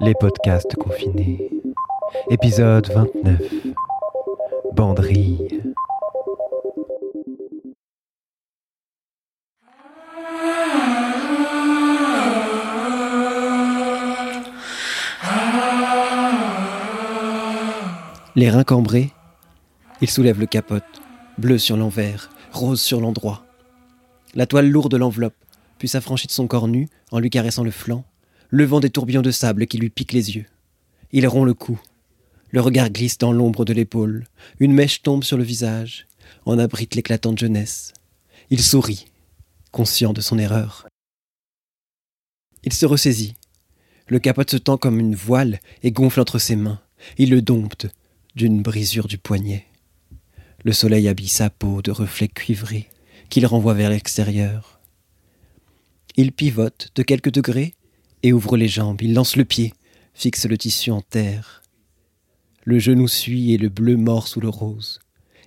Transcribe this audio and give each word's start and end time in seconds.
Les 0.00 0.14
podcasts 0.14 0.74
confinés. 0.76 1.50
Épisode 2.30 2.90
29. 2.92 3.40
Banderille. 4.72 5.74
Les 18.34 18.50
reins 18.50 18.64
cambrés, 18.64 19.12
il 20.00 20.10
soulève 20.10 20.38
le 20.38 20.46
capote, 20.46 20.82
bleu 21.38 21.58
sur 21.58 21.76
l'envers, 21.76 22.30
rose 22.52 22.80
sur 22.80 23.00
l'endroit. 23.00 23.44
La 24.34 24.46
toile 24.46 24.68
lourde 24.68 24.94
l'enveloppe, 24.94 25.36
puis 25.78 25.88
s'affranchit 25.88 26.26
de 26.26 26.32
son 26.32 26.46
corps 26.46 26.68
nu 26.68 26.88
en 27.12 27.18
lui 27.18 27.30
caressant 27.30 27.64
le 27.64 27.70
flanc, 27.70 28.04
levant 28.50 28.80
des 28.80 28.90
tourbillons 28.90 29.22
de 29.22 29.30
sable 29.30 29.66
qui 29.66 29.78
lui 29.78 29.90
piquent 29.90 30.12
les 30.12 30.36
yeux. 30.36 30.46
Il 31.12 31.26
rompt 31.26 31.46
le 31.46 31.54
cou. 31.54 31.80
Le 32.50 32.60
regard 32.60 32.90
glisse 32.90 33.18
dans 33.18 33.32
l'ombre 33.32 33.64
de 33.64 33.72
l'épaule. 33.72 34.26
Une 34.60 34.72
mèche 34.72 35.02
tombe 35.02 35.24
sur 35.24 35.36
le 35.36 35.44
visage, 35.44 36.06
en 36.44 36.58
abrite 36.58 36.94
l'éclatante 36.94 37.38
jeunesse. 37.38 37.92
Il 38.50 38.62
sourit, 38.62 39.06
conscient 39.72 40.12
de 40.12 40.20
son 40.20 40.38
erreur. 40.38 40.86
Il 42.64 42.72
se 42.72 42.86
ressaisit. 42.86 43.34
Le 44.08 44.18
capote 44.18 44.50
se 44.50 44.56
tend 44.56 44.76
comme 44.76 45.00
une 45.00 45.14
voile 45.14 45.60
et 45.82 45.92
gonfle 45.92 46.20
entre 46.20 46.38
ses 46.38 46.56
mains. 46.56 46.80
Il 47.18 47.30
le 47.30 47.42
dompte 47.42 47.88
d'une 48.34 48.62
brisure 48.62 49.08
du 49.08 49.18
poignet. 49.18 49.66
Le 50.64 50.72
soleil 50.72 51.08
habille 51.08 51.28
sa 51.28 51.50
peau 51.50 51.82
de 51.82 51.90
reflets 51.90 52.28
cuivrés 52.28 52.88
qu'il 53.28 53.46
renvoie 53.46 53.74
vers 53.74 53.90
l'extérieur. 53.90 54.80
Il 56.16 56.32
pivote 56.32 56.90
de 56.94 57.02
quelques 57.02 57.30
degrés 57.30 57.74
et 58.26 58.32
ouvre 58.32 58.56
les 58.56 58.66
jambes. 58.66 59.00
Il 59.02 59.14
lance 59.14 59.36
le 59.36 59.44
pied, 59.44 59.72
fixe 60.12 60.46
le 60.46 60.58
tissu 60.58 60.90
en 60.90 61.00
terre. 61.00 61.62
Le 62.64 62.80
genou 62.80 63.06
suit 63.06 63.52
et 63.52 63.58
le 63.58 63.68
bleu 63.68 63.96
mord 63.96 64.26
sous 64.26 64.40
le 64.40 64.48
rose. 64.48 64.98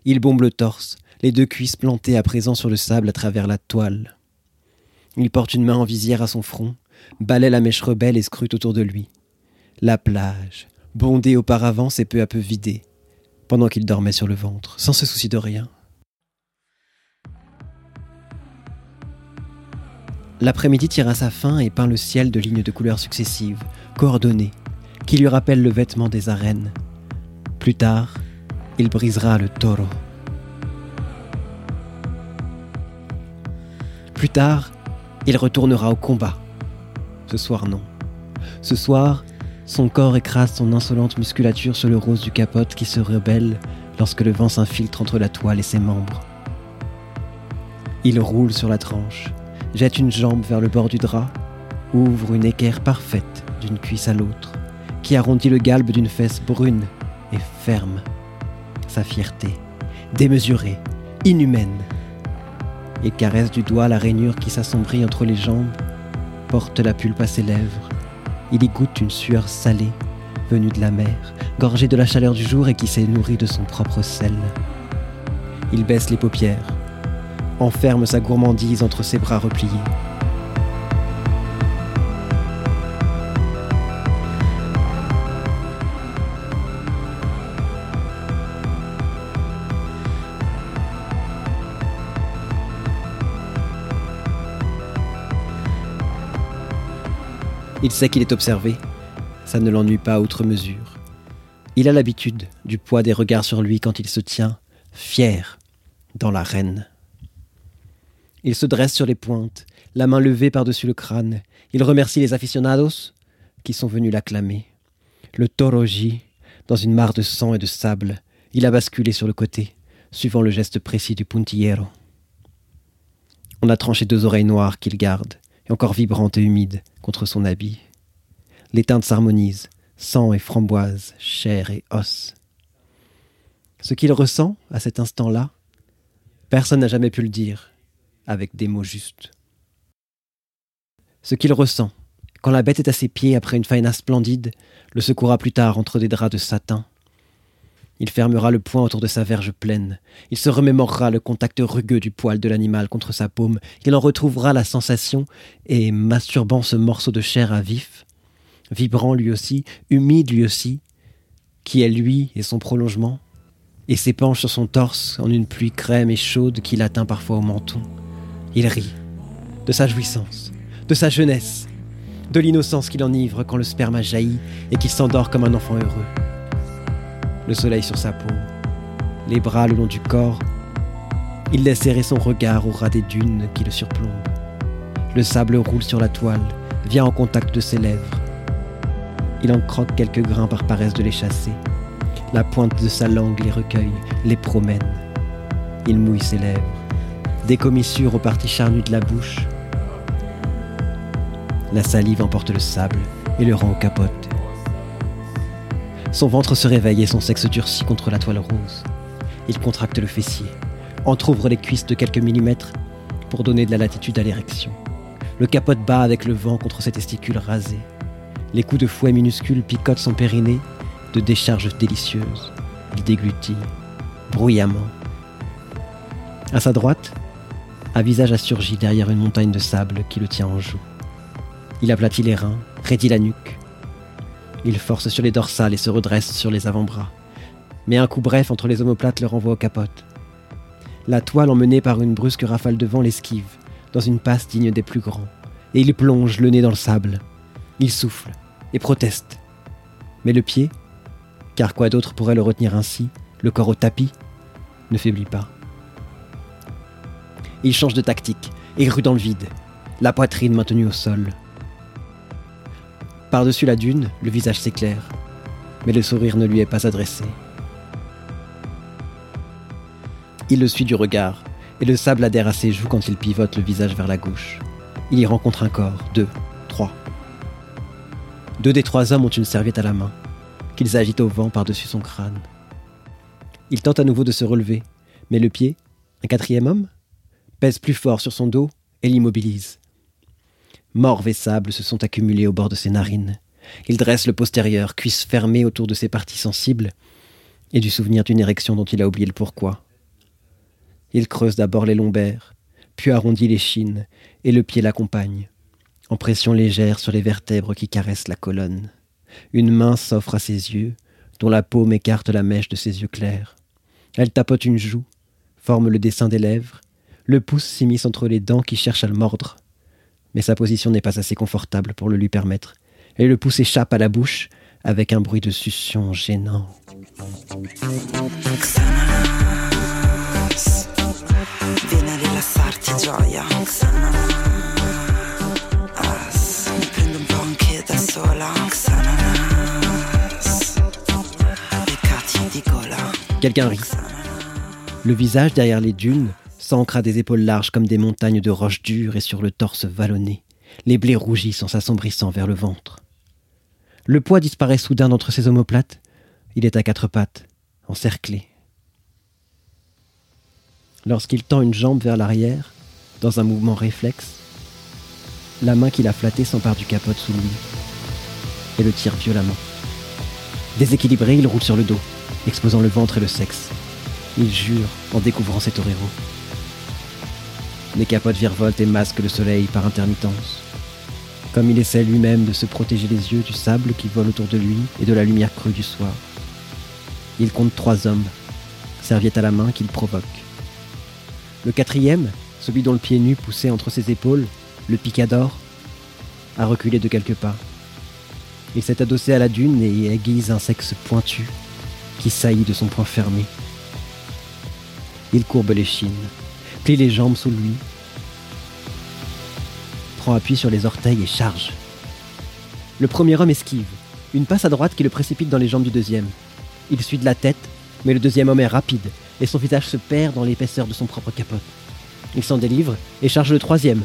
Il 0.06 0.22
bombe 0.22 0.42
le 0.42 0.50
torse, 0.50 0.98
les 1.22 1.34
deux 1.34 1.46
cuisses 1.46 1.76
plantées 1.76 2.16
à 2.16 2.24
présent 2.24 2.56
sur 2.56 2.70
le 2.70 2.78
sable 2.78 3.10
à 3.10 3.12
travers 3.12 3.48
la 3.48 3.58
toile. 3.58 4.18
Il 5.18 5.30
porte 5.30 5.54
une 5.54 5.66
main 5.66 5.76
en 5.76 5.84
visière 5.84 6.22
à 6.22 6.28
son 6.28 6.42
front, 6.42 6.76
balaie 7.20 7.50
la 7.50 7.60
mèche 7.60 7.82
rebelle 7.82 8.16
et 8.16 8.22
scrute 8.22 8.54
autour 8.54 8.72
de 8.72 8.82
lui. 8.82 9.10
La 9.82 9.98
plage, 9.98 10.70
bondée 10.96 11.36
auparavant, 11.36 11.90
s'est 11.90 12.06
peu 12.06 12.22
à 12.22 12.28
peu 12.28 12.40
vidée, 12.40 12.84
pendant 13.50 13.68
qu'il 13.68 13.86
dormait 13.86 14.14
sur 14.14 14.28
le 14.28 14.36
ventre, 14.36 14.80
sans 14.80 14.94
se 14.94 15.06
soucier 15.06 15.28
de 15.28 15.38
rien. 15.38 15.68
L'après-midi 20.42 20.88
tire 20.88 21.10
à 21.10 21.16
sa 21.16 21.30
fin 21.30 21.60
et 21.60 21.70
peint 21.70 21.88
le 21.88 21.98
ciel 21.98 22.32
de 22.32 22.40
lignes 22.40 22.64
de 22.64 22.72
couleurs 22.72 23.00
successives, 23.00 23.62
coordonnées, 23.98 24.52
qui 25.06 25.18
lui 25.18 25.28
rappellent 25.28 25.62
le 25.62 25.70
vêtement 25.70 26.08
des 26.08 26.30
arènes. 26.30 26.72
Plus 27.60 27.76
tard, 27.76 28.14
il 28.78 28.90
brisera 28.90 29.38
le 29.38 29.50
taureau. 29.50 29.88
Plus 34.14 34.30
tard, 34.30 34.72
il 35.28 35.36
retournera 35.36 35.90
au 35.90 35.96
combat. 35.96 36.38
Ce 37.28 37.38
soir, 37.38 37.68
non. 37.68 37.82
Ce 38.62 38.78
soir, 38.78 39.26
son 39.66 39.90
corps 39.90 40.16
écrase 40.16 40.54
son 40.54 40.72
insolente 40.72 41.18
musculature 41.18 41.76
sur 41.76 41.90
le 41.90 41.98
rose 41.98 42.22
du 42.22 42.32
capote 42.32 42.76
qui 42.76 42.86
se 42.86 43.02
rebelle 43.02 43.60
lorsque 43.98 44.22
le 44.22 44.32
vent 44.32 44.50
s'infiltre 44.50 45.02
entre 45.02 45.20
la 45.20 45.28
toile 45.28 45.60
et 45.60 45.64
ses 45.64 45.80
membres. 45.80 46.22
Il 48.06 48.22
roule 48.22 48.54
sur 48.54 48.70
la 48.70 48.78
tranche, 48.78 49.26
jette 49.76 50.00
une 50.00 50.12
jambe 50.12 50.44
vers 50.44 50.62
le 50.62 50.68
bord 50.68 50.90
du 50.90 50.98
drap, 50.98 51.28
ouvre 51.94 52.34
une 52.34 52.46
équerre 52.46 52.82
parfaite 52.82 53.44
d'une 53.62 53.78
cuisse 53.78 54.08
à 54.08 54.14
l'autre, 54.14 54.54
qui 55.04 55.16
arrondit 55.16 55.50
le 55.50 55.58
galbe 55.58 55.92
d'une 55.92 56.08
fesse 56.08 56.42
brune 56.42 56.86
et 57.34 57.40
ferme. 57.62 58.02
Sa 58.88 59.04
fierté, 59.04 59.50
démesurée, 60.16 60.78
inhumaine. 61.26 61.78
Il 63.04 63.12
caresse 63.12 63.52
du 63.52 63.64
doigt 63.64 63.88
la 63.88 63.98
rainure 63.98 64.36
qui 64.36 64.50
s'assombrit 64.50 65.06
entre 65.06 65.26
les 65.26 65.36
jambes, 65.36 65.72
porte 66.48 66.80
la 66.80 66.94
pulpe 66.94 67.22
à 67.22 67.28
ses 67.28 67.44
lèvres. 67.44 67.90
Il 68.52 68.64
y 68.64 68.68
goûte 68.68 69.00
une 69.00 69.12
sueur 69.12 69.48
salée, 69.48 69.92
venue 70.50 70.70
de 70.70 70.82
la 70.82 70.92
mer, 70.92 71.34
gorgée 71.60 71.88
de 71.88 71.96
la 71.96 72.06
chaleur 72.06 72.34
du 72.34 72.44
jour 72.44 72.68
et 72.68 72.74
qui 72.74 72.88
s'est 72.88 73.06
nourrie 73.06 73.38
de 73.38 73.46
son 73.46 73.64
propre 73.64 74.02
sel. 74.02 74.34
Il 75.72 75.86
baisse 75.86 76.10
les 76.10 76.18
paupières, 76.18 76.66
enferme 77.60 78.06
sa 78.06 78.20
gourmandise 78.20 78.84
entre 78.84 79.04
ses 79.04 79.20
bras 79.20 79.40
repliés. 79.40 79.70
Il 97.82 97.92
sait 97.92 98.10
qu'il 98.10 98.22
est 98.22 98.34
observé. 98.34 98.76
Ça 99.46 99.60
ne 99.60 99.70
l'ennuie 99.70 99.98
pas 99.98 100.20
outre 100.20 100.44
mesure. 100.44 100.98
Il 101.76 101.88
a 101.88 101.94
l'habitude 101.94 102.44
du 102.66 102.78
poids 102.78 103.04
des 103.04 103.14
regards 103.14 103.46
sur 103.46 103.62
lui 103.62 103.80
quand 103.80 104.00
il 104.00 104.08
se 104.08 104.20
tient, 104.20 104.60
fier, 104.92 105.58
dans 106.16 106.30
l'arène. 106.30 106.88
Il 108.44 108.56
se 108.56 108.66
dresse 108.66 108.94
sur 108.94 109.06
les 109.06 109.16
pointes, 109.16 109.66
la 109.96 110.08
main 110.08 110.20
levée 110.20 110.52
par-dessus 110.52 110.88
le 110.88 110.94
crâne. 110.94 111.42
Il 111.74 111.84
remercie 111.84 112.20
les 112.20 112.34
aficionados 112.34 113.14
qui 113.64 113.74
sont 113.74 113.88
venus 113.88 114.14
l'acclamer. 114.14 114.66
Le 115.36 115.48
gît 115.86 116.22
dans 116.68 116.76
une 116.76 116.94
mare 116.94 117.14
de 117.14 117.22
sang 117.22 117.54
et 117.54 117.58
de 117.58 117.66
sable. 117.66 118.22
Il 118.54 118.66
a 118.66 118.72
basculé 118.72 119.12
sur 119.12 119.28
le 119.28 119.34
côté, 119.34 119.76
suivant 120.12 120.42
le 120.42 120.52
geste 120.52 120.80
précis 120.80 121.16
du 121.16 121.26
puntillero. 121.26 121.88
On 123.62 123.70
a 123.70 123.78
tranché 123.78 124.06
deux 124.06 124.26
oreilles 124.26 124.46
noires 124.46 124.80
qu'il 124.80 124.96
garde, 124.96 125.36
et 125.68 125.72
encore 125.72 125.94
vibrantes 125.94 126.38
et 126.38 126.42
humides, 126.42 126.82
contre 127.02 127.26
son 127.26 127.44
habit. 127.44 127.80
Les 128.72 128.84
teintes 128.84 129.04
s'harmonisent, 129.04 129.70
sang 129.98 130.32
et 130.32 130.40
framboise, 130.40 131.16
chair 131.18 131.72
et 131.72 131.84
os. 131.90 132.36
Ce 133.82 133.94
qu'il 133.94 134.12
ressent 134.12 134.56
à 134.72 134.80
cet 134.80 135.00
instant-là, 135.00 135.50
personne 136.50 136.82
n'a 136.82 136.88
jamais 136.88 137.10
pu 137.10 137.22
le 137.22 137.30
dire, 137.30 137.69
avec 138.30 138.56
des 138.56 138.68
mots 138.68 138.84
justes. 138.84 139.32
Ce 141.24 141.36
qu'il 141.36 141.52
ressent, 141.52 141.92
quand 142.42 142.52
la 142.52 142.62
bête 142.62 142.80
est 142.80 142.88
à 142.88 142.94
ses 142.94 143.10
pieds 143.10 143.36
après 143.36 143.58
une 143.58 143.66
faïna 143.66 143.92
splendide, 143.92 144.52
le 144.94 145.02
secourra 145.02 145.38
plus 145.38 145.52
tard 145.52 145.78
entre 145.78 146.00
des 146.00 146.08
draps 146.08 146.32
de 146.32 146.38
satin. 146.38 146.86
Il 148.00 148.10
fermera 148.10 148.52
le 148.52 148.60
poing 148.60 148.84
autour 148.84 149.02
de 149.02 149.08
sa 149.08 149.26
verge 149.26 149.52
pleine. 149.52 150.00
Il 150.32 150.38
se 150.38 150.50
remémorera 150.50 151.10
le 151.10 151.20
contact 151.20 151.60
rugueux 151.60 152.00
du 152.00 152.12
poil 152.12 152.40
de 152.40 152.48
l'animal 152.48 152.88
contre 152.88 153.12
sa 153.12 153.28
paume. 153.28 153.60
Il 153.86 153.94
en 153.94 154.00
retrouvera 154.00 154.54
la 154.54 154.64
sensation 154.64 155.26
et, 155.66 155.92
masturbant 155.92 156.62
ce 156.62 156.78
morceau 156.78 157.12
de 157.12 157.20
chair 157.20 157.52
à 157.52 157.62
vif, 157.62 158.06
vibrant 158.72 159.16
lui 159.16 159.32
aussi, 159.32 159.66
humide 159.90 160.32
lui 160.32 160.46
aussi, 160.46 160.80
qui 161.66 161.82
est 161.82 161.90
lui 161.90 162.32
et 162.36 162.44
son 162.44 162.60
prolongement, 162.60 163.20
et 163.90 163.98
s'épanche 163.98 164.40
sur 164.40 164.50
son 164.50 164.68
torse 164.68 165.20
en 165.20 165.30
une 165.30 165.48
pluie 165.48 165.72
crème 165.72 166.12
et 166.12 166.16
chaude 166.16 166.62
qui 166.62 166.78
l'atteint 166.78 167.06
parfois 167.06 167.38
au 167.38 167.42
menton. 167.42 167.82
Il 168.56 168.66
rit 168.66 168.96
de 169.68 169.72
sa 169.72 169.86
jouissance, 169.86 170.52
de 170.88 170.96
sa 170.96 171.10
jeunesse, 171.10 171.68
de 172.32 172.40
l'innocence 172.40 172.90
qui 172.90 172.98
l'enivre 172.98 173.44
quand 173.44 173.58
le 173.58 173.64
sperme 173.64 173.94
a 173.94 174.02
jailli 174.02 174.40
et 174.72 174.76
qu'il 174.76 174.90
s'endort 174.90 175.30
comme 175.30 175.44
un 175.44 175.54
enfant 175.54 175.76
heureux. 175.76 176.06
Le 177.48 177.54
soleil 177.54 177.84
sur 177.84 177.96
sa 177.96 178.12
peau, 178.12 178.34
les 179.28 179.40
bras 179.40 179.68
le 179.68 179.76
long 179.76 179.86
du 179.86 180.00
corps, 180.00 180.40
il 181.54 181.64
laisse 181.64 181.86
errer 181.86 182.02
son 182.02 182.16
regard 182.16 182.68
au 182.68 182.72
ras 182.72 182.90
des 182.90 183.04
dunes 183.04 183.48
qui 183.54 183.64
le 183.64 183.70
surplombent. 183.70 184.10
Le 185.16 185.22
sable 185.22 185.58
roule 185.58 185.84
sur 185.84 186.00
la 186.00 186.10
toile, 186.10 186.42
vient 186.90 187.06
en 187.06 187.12
contact 187.12 187.54
de 187.54 187.60
ses 187.60 187.78
lèvres. 187.78 188.20
Il 189.44 189.52
en 189.52 189.62
croque 189.62 189.94
quelques 189.96 190.24
grains 190.24 190.48
par 190.48 190.66
paresse 190.66 190.94
de 190.94 191.04
les 191.04 191.12
chasser. 191.12 191.54
La 192.34 192.44
pointe 192.44 192.82
de 192.82 192.90
sa 192.90 193.08
langue 193.08 193.44
les 193.44 193.52
recueille, 193.52 193.92
les 194.26 194.36
promène. 194.36 194.80
Il 195.88 196.00
mouille 196.00 196.24
ses 196.24 196.40
lèvres 196.40 196.79
des 197.50 197.58
commissures 197.58 198.14
aux 198.14 198.20
parties 198.20 198.48
charnues 198.48 198.84
de 198.84 198.92
la 198.92 199.00
bouche. 199.00 199.38
La 201.74 201.82
salive 201.82 202.22
emporte 202.22 202.52
le 202.52 202.60
sable 202.60 203.00
et 203.40 203.44
le 203.44 203.56
rend 203.56 203.72
au 203.72 203.74
capote. 203.74 204.30
Son 206.12 206.28
ventre 206.28 206.54
se 206.54 206.68
réveille 206.68 207.02
et 207.02 207.08
son 207.08 207.20
sexe 207.20 207.48
durcit 207.48 207.86
contre 207.86 208.12
la 208.12 208.20
toile 208.20 208.38
rose. 208.38 208.84
Il 209.48 209.58
contracte 209.58 209.98
le 209.98 210.06
fessier, 210.06 210.46
entr'ouvre 211.06 211.50
les 211.50 211.58
cuisses 211.58 211.88
de 211.88 211.96
quelques 211.96 212.20
millimètres 212.20 212.72
pour 213.32 213.42
donner 213.42 213.66
de 213.66 213.72
la 213.72 213.80
latitude 213.80 214.20
à 214.20 214.24
l'érection. 214.24 214.72
Le 215.40 215.48
capote 215.48 215.84
bat 215.84 216.02
avec 216.02 216.26
le 216.26 216.36
vent 216.36 216.60
contre 216.60 216.84
ses 216.84 216.92
testicules 216.92 217.40
rasés. 217.40 217.80
Les 218.54 218.62
coups 218.62 218.82
de 218.82 218.88
fouet 218.88 219.12
minuscules 219.12 219.64
picotent 219.64 219.98
son 219.98 220.14
périnée 220.14 220.60
de 221.16 221.20
décharges 221.20 221.76
délicieuses. 221.80 222.54
Il 222.96 223.04
déglutit, 223.04 223.58
bruyamment. 224.34 224.88
À 226.54 226.60
sa 226.60 226.74
droite, 226.74 227.12
un 227.96 228.02
visage 228.02 228.32
a 228.32 228.38
surgi 228.38 228.78
derrière 228.78 229.10
une 229.10 229.18
montagne 229.18 229.52
de 229.52 229.60
sable 229.60 230.04
qui 230.10 230.20
le 230.20 230.28
tient 230.28 230.48
en 230.48 230.60
joue. 230.60 230.80
Il 231.82 231.92
aplatit 231.92 232.24
les 232.24 232.36
reins, 232.36 232.60
raidit 232.84 233.10
la 233.10 233.20
nuque. 233.20 233.58
Il 234.66 234.78
force 234.78 235.08
sur 235.10 235.24
les 235.24 235.32
dorsales 235.32 235.74
et 235.74 235.78
se 235.78 235.90
redresse 235.90 236.32
sur 236.32 236.52
les 236.52 236.68
avant-bras. 236.68 237.10
Mais 237.88 237.98
un 237.98 238.08
coup 238.08 238.22
bref 238.22 238.52
entre 238.52 238.68
les 238.68 238.82
omoplates 238.82 239.22
le 239.22 239.28
renvoie 239.28 239.54
aux 239.54 239.58
capotes. 239.58 240.06
La 241.08 241.22
toile 241.22 241.50
emmenée 241.50 241.82
par 241.82 242.02
une 242.02 242.14
brusque 242.14 242.44
rafale 242.44 242.78
de 242.78 242.86
vent 242.86 243.02
l'esquive, 243.02 243.58
dans 243.94 244.00
une 244.00 244.20
passe 244.20 244.48
digne 244.48 244.72
des 244.72 244.84
plus 244.84 245.00
grands, 245.00 245.28
et 245.74 245.82
il 245.82 245.94
plonge 245.96 246.40
le 246.40 246.50
nez 246.50 246.62
dans 246.62 246.70
le 246.70 246.76
sable. 246.76 247.20
Il 247.80 247.90
souffle 247.90 248.32
et 248.74 248.80
proteste. 248.80 249.40
Mais 250.26 250.34
le 250.34 250.42
pied, 250.42 250.70
car 251.56 251.74
quoi 251.74 251.90
d'autre 251.90 252.14
pourrait 252.14 252.36
le 252.36 252.42
retenir 252.42 252.76
ainsi, 252.76 253.10
le 253.42 253.52
corps 253.52 253.70
au 253.70 253.76
tapis, 253.76 254.12
ne 254.92 254.98
faiblit 254.98 255.26
pas. 255.26 255.48
Il 257.64 257.74
change 257.74 257.94
de 257.94 258.02
tactique 258.02 258.52
et 258.78 258.90
rue 258.90 259.02
dans 259.02 259.14
le 259.14 259.20
vide, 259.20 259.48
la 260.02 260.14
poitrine 260.14 260.56
maintenue 260.56 260.86
au 260.86 260.92
sol. 260.92 261.30
Par-dessus 263.32 263.66
la 263.66 263.76
dune, 263.76 264.10
le 264.24 264.30
visage 264.30 264.60
s'éclaire, 264.60 265.04
mais 265.86 265.94
le 265.94 266.02
sourire 266.02 266.38
ne 266.38 266.46
lui 266.46 266.60
est 266.60 266.66
pas 266.66 266.88
adressé. 266.88 267.26
Il 270.50 270.60
le 270.60 270.68
suit 270.68 270.86
du 270.86 270.96
regard, 270.96 271.44
et 271.82 271.86
le 271.86 271.96
sable 271.96 272.24
adhère 272.24 272.48
à 272.48 272.54
ses 272.54 272.72
joues 272.72 272.88
quand 272.88 273.08
il 273.08 273.18
pivote 273.18 273.56
le 273.56 273.64
visage 273.64 273.96
vers 273.96 274.08
la 274.08 274.18
gauche. 274.18 274.60
Il 275.12 275.20
y 275.20 275.26
rencontre 275.26 275.64
un 275.64 275.70
corps, 275.70 276.04
deux, 276.14 276.28
trois. 276.68 276.92
Deux 278.62 278.74
des 278.74 278.84
trois 278.84 279.14
hommes 279.14 279.26
ont 279.26 279.30
une 279.30 279.46
serviette 279.46 279.80
à 279.80 279.84
la 279.84 279.94
main, 279.94 280.12
qu'ils 280.76 280.98
agitent 280.98 281.22
au 281.22 281.28
vent 281.28 281.50
par-dessus 281.50 281.88
son 281.88 282.00
crâne. 282.00 282.40
Il 283.70 283.82
tente 283.82 284.00
à 284.00 284.04
nouveau 284.04 284.24
de 284.24 284.32
se 284.32 284.44
relever, 284.44 284.82
mais 285.30 285.40
le 285.40 285.50
pied, 285.50 285.78
un 286.24 286.28
quatrième 286.28 286.68
homme, 286.68 286.88
pèse 287.60 287.80
plus 287.80 287.94
fort 287.94 288.22
sur 288.22 288.34
son 288.34 288.48
dos 288.48 288.70
et 289.04 289.10
l'immobilise. 289.10 289.80
Morve 290.94 291.28
et 291.28 291.34
sable 291.34 291.72
se 291.72 291.84
sont 291.84 292.04
accumulés 292.04 292.48
au 292.48 292.54
bord 292.54 292.70
de 292.70 292.76
ses 292.76 292.90
narines. 292.90 293.40
Il 293.88 293.98
dresse 293.98 294.26
le 294.26 294.34
postérieur, 294.34 294.96
cuisse 294.96 295.24
fermée 295.24 295.66
autour 295.66 295.86
de 295.88 295.94
ses 295.94 296.10
parties 296.10 296.38
sensibles, 296.38 296.92
et 297.72 297.80
du 297.80 297.90
souvenir 297.90 298.24
d'une 298.24 298.40
érection 298.40 298.76
dont 298.76 298.86
il 298.86 299.02
a 299.02 299.08
oublié 299.08 299.28
le 299.28 299.34
pourquoi. 299.34 299.84
Il 301.14 301.28
creuse 301.28 301.56
d'abord 301.56 301.86
les 301.86 301.96
lombaires, 301.96 302.56
puis 302.96 303.12
arrondit 303.12 303.48
les 303.48 303.58
chines, 303.58 304.08
et 304.44 304.52
le 304.52 304.64
pied 304.64 304.82
l'accompagne, 304.82 305.50
en 306.10 306.18
pression 306.18 306.54
légère 306.54 307.00
sur 307.00 307.12
les 307.12 307.22
vertèbres 307.22 307.76
qui 307.76 307.88
caressent 307.88 308.28
la 308.28 308.36
colonne. 308.36 308.90
Une 309.54 309.70
main 309.70 309.96
s'offre 309.96 310.36
à 310.36 310.40
ses 310.40 310.74
yeux, 310.74 310.96
dont 311.40 311.50
la 311.50 311.62
paume 311.62 311.94
écarte 311.94 312.30
la 312.30 312.44
mèche 312.44 312.70
de 312.70 312.76
ses 312.76 313.02
yeux 313.02 313.08
clairs. 313.08 313.56
Elle 314.18 314.32
tapote 314.32 314.66
une 314.66 314.80
joue, 314.80 315.04
forme 315.58 315.90
le 315.90 316.00
dessin 316.00 316.28
des 316.28 316.40
lèvres, 316.40 316.82
le 317.30 317.42
pouce 317.42 317.64
s'immisce 317.64 318.08
entre 318.08 318.28
les 318.28 318.40
dents 318.40 318.64
qui 318.64 318.76
cherchent 318.76 319.04
à 319.04 319.08
le 319.08 319.14
mordre. 319.14 319.58
Mais 320.34 320.42
sa 320.42 320.56
position 320.56 320.90
n'est 320.90 321.00
pas 321.00 321.20
assez 321.20 321.36
confortable 321.36 321.94
pour 321.94 322.10
le 322.10 322.18
lui 322.18 322.28
permettre, 322.28 322.74
et 323.20 323.28
le 323.28 323.38
pouce 323.38 323.60
échappe 323.60 323.94
à 323.94 324.00
la 324.00 324.10
bouche 324.10 324.50
avec 324.84 325.14
un 325.14 325.22
bruit 325.22 325.40
de 325.40 325.52
succion 325.52 326.12
gênant. 326.12 326.68
Quelqu'un 343.40 343.68
rit. 343.68 343.80
Le 345.06 345.14
visage 345.14 345.54
derrière 345.54 345.80
les 345.80 345.94
dunes 345.94 346.30
s'ancre 346.70 346.98
à 346.98 347.02
des 347.02 347.18
épaules 347.18 347.42
larges 347.42 347.72
comme 347.72 347.88
des 347.88 347.98
montagnes 347.98 348.42
de 348.42 348.52
roches 348.52 348.84
dures 348.84 349.16
et 349.16 349.22
sur 349.22 349.42
le 349.42 349.50
torse 349.50 349.86
vallonné. 349.86 350.44
Les 350.86 351.00
blés 351.00 351.16
rougissent 351.16 351.64
en 351.64 351.68
s'assombrissant 351.68 352.30
vers 352.30 352.46
le 352.46 352.54
ventre. 352.54 353.00
Le 354.06 354.22
poids 354.22 354.40
disparaît 354.40 354.78
soudain 354.78 355.10
d'entre 355.10 355.32
ses 355.32 355.48
omoplates. 355.48 356.00
Il 356.56 356.66
est 356.68 356.76
à 356.76 356.84
quatre 356.84 357.08
pattes, 357.08 357.48
encerclé. 357.88 358.48
Lorsqu'il 361.08 361.42
tend 361.42 361.64
une 361.64 361.74
jambe 361.74 362.04
vers 362.04 362.18
l'arrière, 362.18 362.72
dans 363.22 363.40
un 363.40 363.44
mouvement 363.44 363.74
réflexe, 363.74 364.36
la 365.64 365.74
main 365.74 365.90
qu'il 365.90 366.08
a 366.08 366.14
flattée 366.14 366.46
s'empare 366.46 366.76
du 366.76 366.86
capote 366.86 367.18
sous 367.18 367.34
lui 367.34 367.50
et 368.78 368.84
le 368.84 368.92
tire 368.92 369.16
violemment. 369.16 369.58
Déséquilibré, 370.78 371.36
il 371.36 371.48
roule 371.48 371.64
sur 371.64 371.76
le 371.76 371.84
dos 371.84 372.00
exposant 372.48 372.80
le 372.80 372.90
ventre 372.90 373.18
et 373.18 373.22
le 373.22 373.28
sexe. 373.28 373.70
Il 374.38 374.52
jure 374.52 374.88
en 375.16 375.20
découvrant 375.20 375.60
ses 375.60 375.72
toreros. 375.72 376.10
Les 377.98 378.06
capotes 378.06 378.36
virevoltent 378.36 378.80
et 378.80 378.86
masquent 378.86 379.20
le 379.20 379.30
soleil 379.30 379.66
par 379.66 379.86
intermittence. 379.86 380.62
Comme 381.54 381.72
il 381.72 381.80
essaie 381.80 382.04
lui-même 382.04 382.46
de 382.46 382.54
se 382.54 382.66
protéger 382.66 383.08
les 383.08 383.34
yeux 383.34 383.42
du 383.42 383.54
sable 383.54 383.94
qui 383.98 384.08
vole 384.08 384.28
autour 384.28 384.46
de 384.46 384.58
lui 384.58 384.78
et 385.02 385.06
de 385.06 385.14
la 385.14 385.24
lumière 385.24 385.54
crue 385.54 385.72
du 385.72 385.84
soir. 385.84 386.12
Il 387.40 387.52
compte 387.52 387.76
trois 387.76 388.06
hommes, 388.06 388.24
serviette 389.02 389.38
à 389.38 389.42
la 389.42 389.52
main, 389.52 389.72
qu'il 389.72 389.88
provoque. 389.88 390.24
Le 391.66 391.72
quatrième, 391.72 392.30
celui 392.62 392.84
dont 392.84 392.94
le 392.94 393.00
pied 393.00 393.18
nu 393.18 393.36
poussait 393.36 393.72
entre 393.72 393.90
ses 393.90 394.12
épaules, 394.12 394.46
le 394.88 394.98
picador, 394.98 395.58
a 396.58 396.66
reculé 396.66 397.00
de 397.00 397.08
quelques 397.08 397.34
pas. 397.34 397.56
Il 398.76 398.84
s'est 398.84 399.02
adossé 399.02 399.34
à 399.34 399.40
la 399.40 399.50
dune 399.50 399.82
et 399.82 400.14
aiguise 400.14 400.52
un 400.52 400.60
sexe 400.60 400.94
pointu 401.06 401.50
qui 402.20 402.30
saillit 402.30 402.66
de 402.66 402.74
son 402.74 402.86
poing 402.86 403.06
fermé. 403.06 403.46
Il 405.34 405.44
courbe 405.44 405.72
les 405.72 405.86
chines, 405.86 406.10
les 406.96 407.10
jambes 407.10 407.36
sous 407.36 407.50
lui, 407.50 407.72
prend 410.18 410.34
appui 410.34 410.56
sur 410.56 410.70
les 410.70 410.86
orteils 410.86 411.22
et 411.22 411.28
charge. 411.28 411.72
Le 413.00 413.08
premier 413.08 413.40
homme 413.40 413.50
esquive, 413.50 413.86
une 414.34 414.46
passe 414.46 414.66
à 414.66 414.70
droite 414.70 414.94
qui 414.96 415.04
le 415.04 415.10
précipite 415.10 415.50
dans 415.50 415.58
les 415.58 415.68
jambes 415.68 415.84
du 415.84 415.92
deuxième. 415.92 416.28
Il 416.92 417.02
suit 417.02 417.18
de 417.18 417.26
la 417.26 417.36
tête, 417.36 417.70
mais 418.06 418.14
le 418.14 418.20
deuxième 418.20 418.50
homme 418.50 418.60
est 418.60 418.68
rapide 418.68 419.10
et 419.42 419.46
son 419.46 419.58
visage 419.58 419.88
se 419.88 419.98
perd 419.98 420.36
dans 420.36 420.44
l'épaisseur 420.44 420.88
de 420.88 420.94
son 420.94 421.06
propre 421.06 421.32
capote. 421.32 421.62
Il 422.36 422.44
s'en 422.44 422.58
délivre 422.58 422.96
et 423.22 423.30
charge 423.30 423.52
le 423.52 423.60
troisième, 423.60 424.02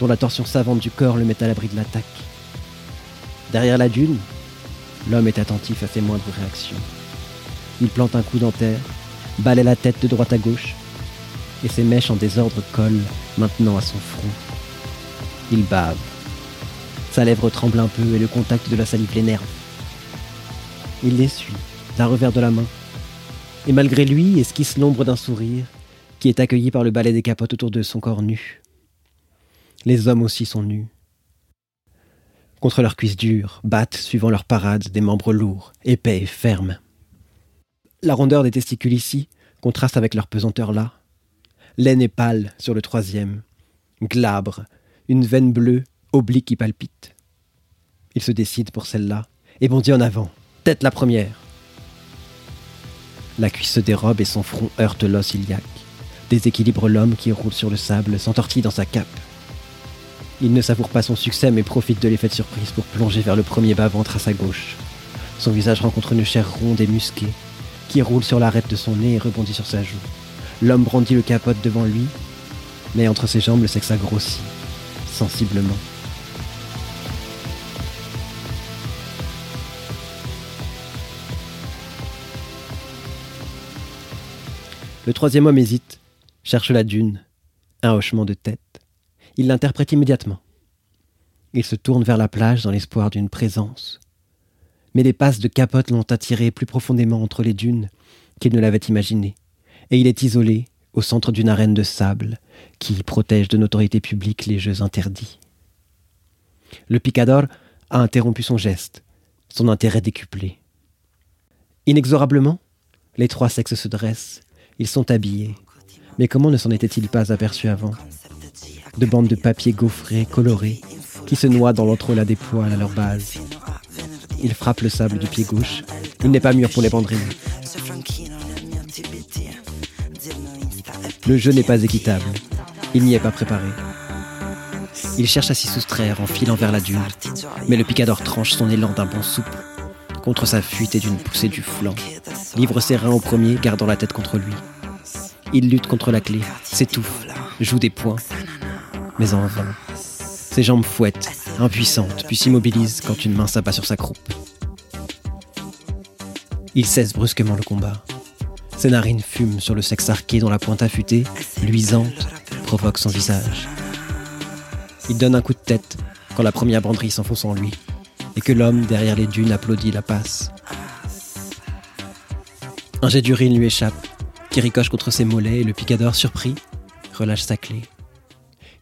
dont 0.00 0.06
la 0.06 0.16
torsion 0.16 0.44
savante 0.44 0.80
du 0.80 0.90
corps 0.90 1.16
le 1.16 1.24
met 1.24 1.42
à 1.42 1.46
l'abri 1.46 1.68
de 1.68 1.76
l'attaque. 1.76 2.04
Derrière 3.52 3.78
la 3.78 3.88
dune, 3.88 4.16
l'homme 5.10 5.28
est 5.28 5.38
attentif 5.38 5.82
à 5.82 5.86
ses 5.86 6.00
moindres 6.00 6.24
réactions. 6.38 6.76
Il 7.80 7.88
plante 7.88 8.14
un 8.14 8.22
coup 8.22 8.38
dentaire, 8.38 8.80
balaie 9.38 9.62
la 9.62 9.76
tête 9.76 10.00
de 10.02 10.08
droite 10.08 10.32
à 10.32 10.38
gauche, 10.38 10.74
et 11.64 11.68
ses 11.68 11.82
mèches 11.82 12.10
en 12.10 12.16
désordre 12.16 12.62
collent 12.72 13.02
maintenant 13.38 13.76
à 13.76 13.80
son 13.80 13.98
front. 13.98 14.28
Il 15.52 15.64
bave. 15.64 15.98
Sa 17.12 17.24
lèvre 17.24 17.50
tremble 17.50 17.80
un 17.80 17.88
peu 17.88 18.14
et 18.14 18.18
le 18.18 18.28
contact 18.28 18.70
de 18.70 18.76
la 18.76 18.86
salive 18.86 19.14
l'énerve. 19.14 19.46
Il 21.02 21.16
l'essuie 21.16 21.54
d'un 21.96 22.06
revers 22.06 22.32
de 22.32 22.40
la 22.40 22.50
main, 22.50 22.66
et 23.66 23.72
malgré 23.72 24.04
lui 24.04 24.38
esquisse 24.38 24.78
l'ombre 24.78 25.04
d'un 25.04 25.16
sourire 25.16 25.64
qui 26.18 26.28
est 26.28 26.40
accueilli 26.40 26.70
par 26.70 26.84
le 26.84 26.90
balai 26.90 27.12
des 27.12 27.22
capotes 27.22 27.54
autour 27.54 27.70
de 27.70 27.82
son 27.82 28.00
corps 28.00 28.22
nu. 28.22 28.62
Les 29.84 30.08
hommes 30.08 30.22
aussi 30.22 30.44
sont 30.44 30.62
nus. 30.62 30.86
Contre 32.60 32.82
leurs 32.82 32.96
cuisses 32.96 33.16
dures, 33.16 33.60
battent, 33.64 33.96
suivant 33.96 34.28
leur 34.28 34.44
parade, 34.44 34.90
des 34.90 35.00
membres 35.00 35.32
lourds, 35.32 35.72
épais 35.82 36.18
et 36.18 36.26
fermes. 36.26 36.78
La 38.02 38.14
rondeur 38.14 38.42
des 38.42 38.50
testicules 38.50 38.92
ici 38.92 39.28
contraste 39.62 39.96
avec 39.96 40.14
leur 40.14 40.26
pesanteur 40.26 40.72
là. 40.72 40.99
L'aine 41.78 42.02
est 42.02 42.08
pâle 42.08 42.52
sur 42.58 42.74
le 42.74 42.82
troisième, 42.82 43.42
glabre, 44.02 44.64
une 45.08 45.24
veine 45.24 45.52
bleue, 45.52 45.84
oblique 46.12 46.46
qui 46.46 46.56
palpite. 46.56 47.14
Il 48.14 48.22
se 48.22 48.32
décide 48.32 48.70
pour 48.70 48.86
celle-là 48.86 49.26
et 49.60 49.68
bondit 49.68 49.92
en 49.92 50.00
avant, 50.00 50.30
tête 50.64 50.82
la 50.82 50.90
première. 50.90 51.38
La 53.38 53.50
cuisse 53.50 53.72
se 53.72 53.80
dérobe 53.80 54.20
et 54.20 54.24
son 54.24 54.42
front 54.42 54.70
heurte 54.80 55.04
l'os 55.04 55.34
iliaque. 55.34 55.62
Déséquilibre 56.28 56.88
l'homme 56.88 57.16
qui 57.16 57.32
roule 57.32 57.52
sur 57.52 57.70
le 57.70 57.76
sable, 57.76 58.18
s'entortille 58.18 58.62
dans 58.62 58.70
sa 58.70 58.84
cape. 58.84 59.06
Il 60.42 60.52
ne 60.52 60.62
savoure 60.62 60.88
pas 60.88 61.02
son 61.02 61.16
succès 61.16 61.50
mais 61.50 61.62
profite 61.62 62.02
de 62.02 62.08
l'effet 62.08 62.28
de 62.28 62.34
surprise 62.34 62.70
pour 62.70 62.84
plonger 62.84 63.20
vers 63.20 63.36
le 63.36 63.42
premier 63.42 63.74
bas-ventre 63.74 64.16
à 64.16 64.18
sa 64.18 64.32
gauche. 64.32 64.76
Son 65.38 65.50
visage 65.50 65.80
rencontre 65.80 66.12
une 66.12 66.24
chair 66.24 66.50
ronde 66.50 66.80
et 66.80 66.86
musquée, 66.86 67.32
qui 67.88 68.02
roule 68.02 68.24
sur 68.24 68.38
l'arête 68.38 68.68
de 68.68 68.76
son 68.76 68.96
nez 68.96 69.14
et 69.14 69.18
rebondit 69.18 69.54
sur 69.54 69.66
sa 69.66 69.82
joue. 69.82 69.96
L'homme 70.62 70.84
brandit 70.84 71.14
le 71.14 71.22
capote 71.22 71.56
devant 71.62 71.84
lui, 71.84 72.06
mais 72.94 73.08
entre 73.08 73.26
ses 73.26 73.40
jambes, 73.40 73.62
le 73.62 73.66
sexe 73.66 73.90
a 73.90 73.96
grossi, 73.96 74.40
sensiblement. 75.06 75.76
Le 85.06 85.14
troisième 85.14 85.46
homme 85.46 85.56
hésite, 85.56 85.98
cherche 86.44 86.70
la 86.70 86.84
dune, 86.84 87.24
un 87.82 87.92
hochement 87.92 88.26
de 88.26 88.34
tête. 88.34 88.60
Il 89.38 89.46
l'interprète 89.46 89.92
immédiatement. 89.92 90.40
Il 91.54 91.64
se 91.64 91.74
tourne 91.74 92.04
vers 92.04 92.18
la 92.18 92.28
plage 92.28 92.64
dans 92.64 92.70
l'espoir 92.70 93.08
d'une 93.08 93.30
présence, 93.30 93.98
mais 94.94 95.02
les 95.02 95.14
passes 95.14 95.40
de 95.40 95.48
capote 95.48 95.90
l'ont 95.90 96.02
attiré 96.02 96.50
plus 96.50 96.66
profondément 96.66 97.22
entre 97.22 97.42
les 97.42 97.54
dunes 97.54 97.88
qu'il 98.40 98.54
ne 98.54 98.60
l'avait 98.60 98.76
imaginé, 98.76 99.34
et 99.90 99.98
il 99.98 100.06
est 100.06 100.22
isolé 100.22 100.66
au 100.92 101.02
centre 101.02 101.32
d'une 101.32 101.48
arène 101.48 101.74
de 101.74 101.82
sable 101.82 102.38
qui 102.78 103.02
protège 103.02 103.48
de 103.48 103.56
notoriété 103.56 104.00
publique 104.00 104.46
les 104.46 104.58
jeux 104.58 104.82
interdits. 104.82 105.38
Le 106.88 107.00
picador 107.00 107.44
a 107.90 107.98
interrompu 107.98 108.42
son 108.42 108.56
geste, 108.56 109.02
son 109.48 109.68
intérêt 109.68 110.00
décuplé. 110.00 110.58
Inexorablement, 111.86 112.60
les 113.16 113.28
trois 113.28 113.48
sexes 113.48 113.74
se 113.74 113.88
dressent, 113.88 114.40
ils 114.78 114.86
sont 114.86 115.10
habillés. 115.10 115.54
Mais 116.18 116.28
comment 116.28 116.50
ne 116.50 116.56
s'en 116.56 116.70
était-il 116.70 117.08
pas 117.08 117.32
aperçu 117.32 117.68
avant? 117.68 117.92
De 118.98 119.06
bandes 119.06 119.28
de 119.28 119.34
papier 119.34 119.72
gaufrées, 119.72 120.26
colorées, 120.30 120.80
qui 121.26 121.36
se 121.36 121.46
noient 121.46 121.72
dans 121.72 121.84
l'entrelac 121.84 122.26
des 122.26 122.36
poils 122.36 122.72
à 122.72 122.76
leur 122.76 122.90
base. 122.90 123.34
Ils 124.42 124.54
frappent 124.54 124.80
le 124.80 124.88
sable 124.88 125.18
du 125.18 125.26
pied 125.26 125.44
gauche. 125.44 125.82
Il 126.22 126.30
n'est 126.30 126.40
pas 126.40 126.52
mûr 126.52 126.70
pour 126.70 126.82
les 126.82 126.88
banderilles. 126.88 127.18
Le 131.30 131.38
jeu 131.38 131.52
n'est 131.52 131.62
pas 131.62 131.80
équitable. 131.80 132.24
Il 132.92 133.04
n'y 133.04 133.14
est 133.14 133.20
pas 133.20 133.30
préparé. 133.30 133.68
Il 135.16 135.28
cherche 135.28 135.52
à 135.52 135.54
s'y 135.54 135.68
soustraire 135.68 136.20
en 136.20 136.26
filant 136.26 136.56
vers 136.56 136.72
la 136.72 136.80
dune, 136.80 136.98
mais 137.68 137.76
le 137.76 137.84
picador 137.84 138.20
tranche 138.20 138.50
son 138.50 138.68
élan 138.68 138.90
d'un 138.90 139.06
bon 139.06 139.22
souple 139.22 139.56
contre 140.24 140.44
sa 140.44 140.60
fuite 140.60 140.96
et 140.96 140.98
d'une 140.98 141.16
poussée 141.16 141.46
du 141.46 141.62
flanc. 141.62 141.94
Livre 142.56 142.80
ses 142.80 142.96
reins 142.96 143.12
au 143.12 143.20
premier, 143.20 143.54
gardant 143.62 143.86
la 143.86 143.94
tête 143.94 144.12
contre 144.12 144.38
lui. 144.38 144.52
Il 145.52 145.70
lutte 145.70 145.86
contre 145.86 146.10
la 146.10 146.20
clé, 146.20 146.40
s'étouffe, 146.64 147.24
joue 147.60 147.78
des 147.78 147.90
poings, 147.90 148.16
mais 149.20 149.32
en 149.32 149.46
vain. 149.46 149.72
Ses 149.94 150.64
jambes 150.64 150.84
fouettent, 150.84 151.30
impuissantes, 151.60 152.24
puis 152.26 152.34
s'immobilisent 152.34 153.02
quand 153.06 153.24
une 153.24 153.34
main 153.34 153.46
s'abat 153.46 153.70
sur 153.70 153.86
sa 153.86 153.96
croupe. 153.96 154.18
Il 156.74 156.86
cesse 156.86 157.12
brusquement 157.12 157.54
le 157.54 157.62
combat. 157.62 158.02
Ses 158.80 158.88
narines 158.88 159.20
fument 159.20 159.60
sur 159.60 159.74
le 159.74 159.82
sexe 159.82 160.08
arqué 160.08 160.38
dont 160.38 160.48
la 160.48 160.58
pointe 160.58 160.80
affûtée, 160.80 161.24
luisante, 161.62 162.26
provoque 162.64 162.96
son 162.96 163.10
visage. 163.10 163.68
Il 165.10 165.18
donne 165.18 165.34
un 165.34 165.42
coup 165.42 165.52
de 165.52 165.58
tête 165.58 165.98
quand 166.34 166.42
la 166.42 166.50
première 166.50 166.80
banderie 166.80 167.10
s'enfonce 167.10 167.44
en 167.44 167.52
lui 167.52 167.72
et 168.36 168.40
que 168.40 168.54
l'homme 168.54 168.86
derrière 168.86 169.16
les 169.16 169.26
dunes 169.26 169.52
applaudit 169.52 169.90
la 169.90 170.00
passe. 170.00 170.50
Un 173.02 173.10
jet 173.10 173.20
d'urine 173.20 173.54
lui 173.54 173.66
échappe, 173.66 174.06
qui 174.48 174.62
ricoche 174.62 174.88
contre 174.88 175.10
ses 175.10 175.26
mollets 175.26 175.60
et 175.60 175.64
le 175.64 175.74
picador, 175.74 176.14
surpris, 176.14 176.54
relâche 177.12 177.42
sa 177.42 177.58
clé. 177.58 177.82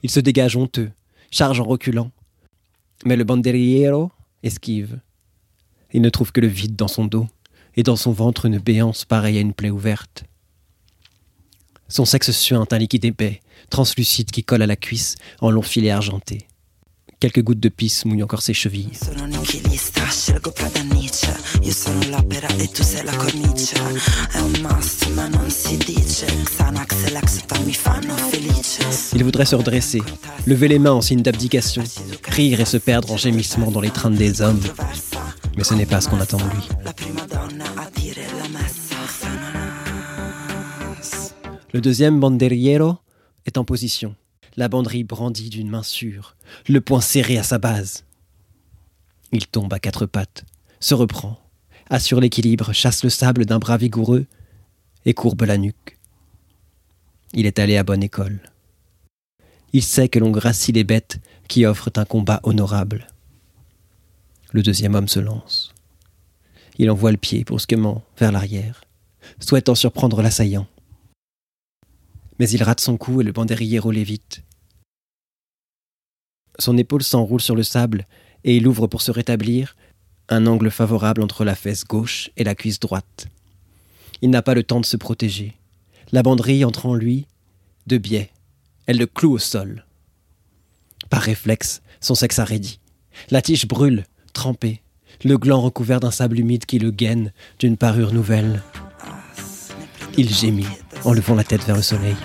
Il 0.04 0.10
se 0.10 0.20
dégage 0.20 0.54
honteux, 0.54 0.92
charge 1.32 1.58
en 1.58 1.64
reculant. 1.64 2.12
Mais 3.04 3.16
le 3.16 3.24
banderillero 3.24 4.12
esquive. 4.44 5.00
Il 5.92 6.02
ne 6.02 6.08
trouve 6.08 6.30
que 6.30 6.40
le 6.40 6.46
vide 6.46 6.76
dans 6.76 6.86
son 6.86 7.04
dos 7.04 7.26
et 7.78 7.84
dans 7.84 7.96
son 7.96 8.10
ventre 8.10 8.44
une 8.44 8.58
béance 8.58 9.04
pareille 9.04 9.38
à 9.38 9.40
une 9.40 9.54
plaie 9.54 9.70
ouverte. 9.70 10.24
Son 11.86 12.04
sexe 12.04 12.32
suinte 12.32 12.72
un 12.72 12.78
liquide 12.78 13.04
épais, 13.04 13.40
translucide 13.70 14.32
qui 14.32 14.42
colle 14.42 14.62
à 14.62 14.66
la 14.66 14.74
cuisse 14.74 15.14
en 15.40 15.52
long 15.52 15.62
filet 15.62 15.92
argenté. 15.92 16.48
Quelques 17.20 17.40
gouttes 17.40 17.60
de 17.60 17.68
pisse 17.68 18.04
mouillent 18.04 18.24
encore 18.24 18.42
ses 18.42 18.52
chevilles. 18.52 18.90
Il 29.14 29.24
voudrait 29.24 29.46
se 29.46 29.54
redresser, 29.54 30.02
lever 30.46 30.68
les 30.68 30.78
mains 30.80 30.92
en 30.92 31.00
signe 31.00 31.22
d'abdication, 31.22 31.84
rire 32.28 32.60
et 32.60 32.64
se 32.64 32.76
perdre 32.76 33.12
en 33.12 33.16
gémissements 33.16 33.70
dans 33.70 33.80
les 33.80 33.90
trains 33.90 34.10
des 34.10 34.42
hommes. 34.42 34.62
Mais 35.56 35.64
ce 35.64 35.74
n'est 35.74 35.86
pas 35.86 36.00
ce 36.00 36.08
qu'on 36.08 36.20
attend 36.20 36.38
de 36.38 36.44
lui. 36.44 37.27
Le 41.74 41.82
deuxième 41.82 42.18
banderillero 42.18 42.96
est 43.44 43.58
en 43.58 43.64
position, 43.64 44.16
la 44.56 44.68
banderie 44.68 45.04
brandie 45.04 45.50
d'une 45.50 45.68
main 45.68 45.82
sûre, 45.82 46.34
le 46.66 46.80
poing 46.80 47.02
serré 47.02 47.36
à 47.36 47.42
sa 47.42 47.58
base. 47.58 48.04
Il 49.32 49.46
tombe 49.46 49.74
à 49.74 49.78
quatre 49.78 50.06
pattes, 50.06 50.46
se 50.80 50.94
reprend, 50.94 51.38
assure 51.90 52.20
l'équilibre, 52.20 52.72
chasse 52.72 53.04
le 53.04 53.10
sable 53.10 53.44
d'un 53.44 53.58
bras 53.58 53.76
vigoureux 53.76 54.24
et 55.04 55.12
courbe 55.12 55.42
la 55.42 55.58
nuque. 55.58 55.98
Il 57.34 57.44
est 57.44 57.58
allé 57.58 57.76
à 57.76 57.84
bonne 57.84 58.02
école. 58.02 58.40
Il 59.74 59.82
sait 59.82 60.08
que 60.08 60.18
l'on 60.18 60.30
gracie 60.30 60.72
les 60.72 60.84
bêtes 60.84 61.20
qui 61.48 61.66
offrent 61.66 61.92
un 61.96 62.06
combat 62.06 62.40
honorable. 62.44 63.08
Le 64.52 64.62
deuxième 64.62 64.94
homme 64.94 65.08
se 65.08 65.20
lance. 65.20 65.74
Il 66.78 66.90
envoie 66.90 67.10
le 67.10 67.18
pied 67.18 67.44
brusquement 67.44 68.02
vers 68.16 68.32
l'arrière, 68.32 68.80
souhaitant 69.38 69.74
surprendre 69.74 70.22
l'assaillant 70.22 70.66
mais 72.38 72.48
il 72.50 72.62
rate 72.62 72.80
son 72.80 72.96
coup 72.96 73.20
et 73.20 73.24
le 73.24 73.32
banderillero 73.32 73.90
vite. 73.90 74.42
Son 76.58 76.76
épaule 76.76 77.02
s'enroule 77.02 77.40
sur 77.40 77.54
le 77.54 77.62
sable 77.62 78.06
et 78.44 78.56
il 78.56 78.66
ouvre 78.66 78.86
pour 78.86 79.02
se 79.02 79.10
rétablir 79.10 79.76
un 80.28 80.46
angle 80.46 80.70
favorable 80.70 81.22
entre 81.22 81.44
la 81.44 81.54
fesse 81.54 81.84
gauche 81.84 82.30
et 82.36 82.44
la 82.44 82.54
cuisse 82.54 82.80
droite. 82.80 83.28
Il 84.20 84.30
n'a 84.30 84.42
pas 84.42 84.54
le 84.54 84.62
temps 84.62 84.80
de 84.80 84.86
se 84.86 84.96
protéger. 84.96 85.54
La 86.12 86.22
banderille 86.22 86.64
entre 86.64 86.86
en 86.86 86.94
lui, 86.94 87.26
de 87.86 87.98
biais. 87.98 88.30
Elle 88.86 88.98
le 88.98 89.06
cloue 89.06 89.32
au 89.32 89.38
sol. 89.38 89.84
Par 91.10 91.22
réflexe, 91.22 91.82
son 92.00 92.14
sexe 92.14 92.38
arrédit. 92.38 92.80
La 93.30 93.42
tige 93.42 93.66
brûle, 93.66 94.04
trempée, 94.32 94.82
le 95.24 95.36
gland 95.38 95.60
recouvert 95.60 96.00
d'un 96.00 96.10
sable 96.10 96.38
humide 96.38 96.66
qui 96.66 96.78
le 96.78 96.90
gaine 96.90 97.32
d'une 97.58 97.76
parure 97.76 98.12
nouvelle. 98.12 98.62
Il 100.20 100.34
gémit 100.34 100.66
en 101.04 101.12
levant 101.12 101.36
la 101.36 101.44
tête 101.44 101.64
vers 101.64 101.76
le 101.76 101.82
soleil. 101.82 102.16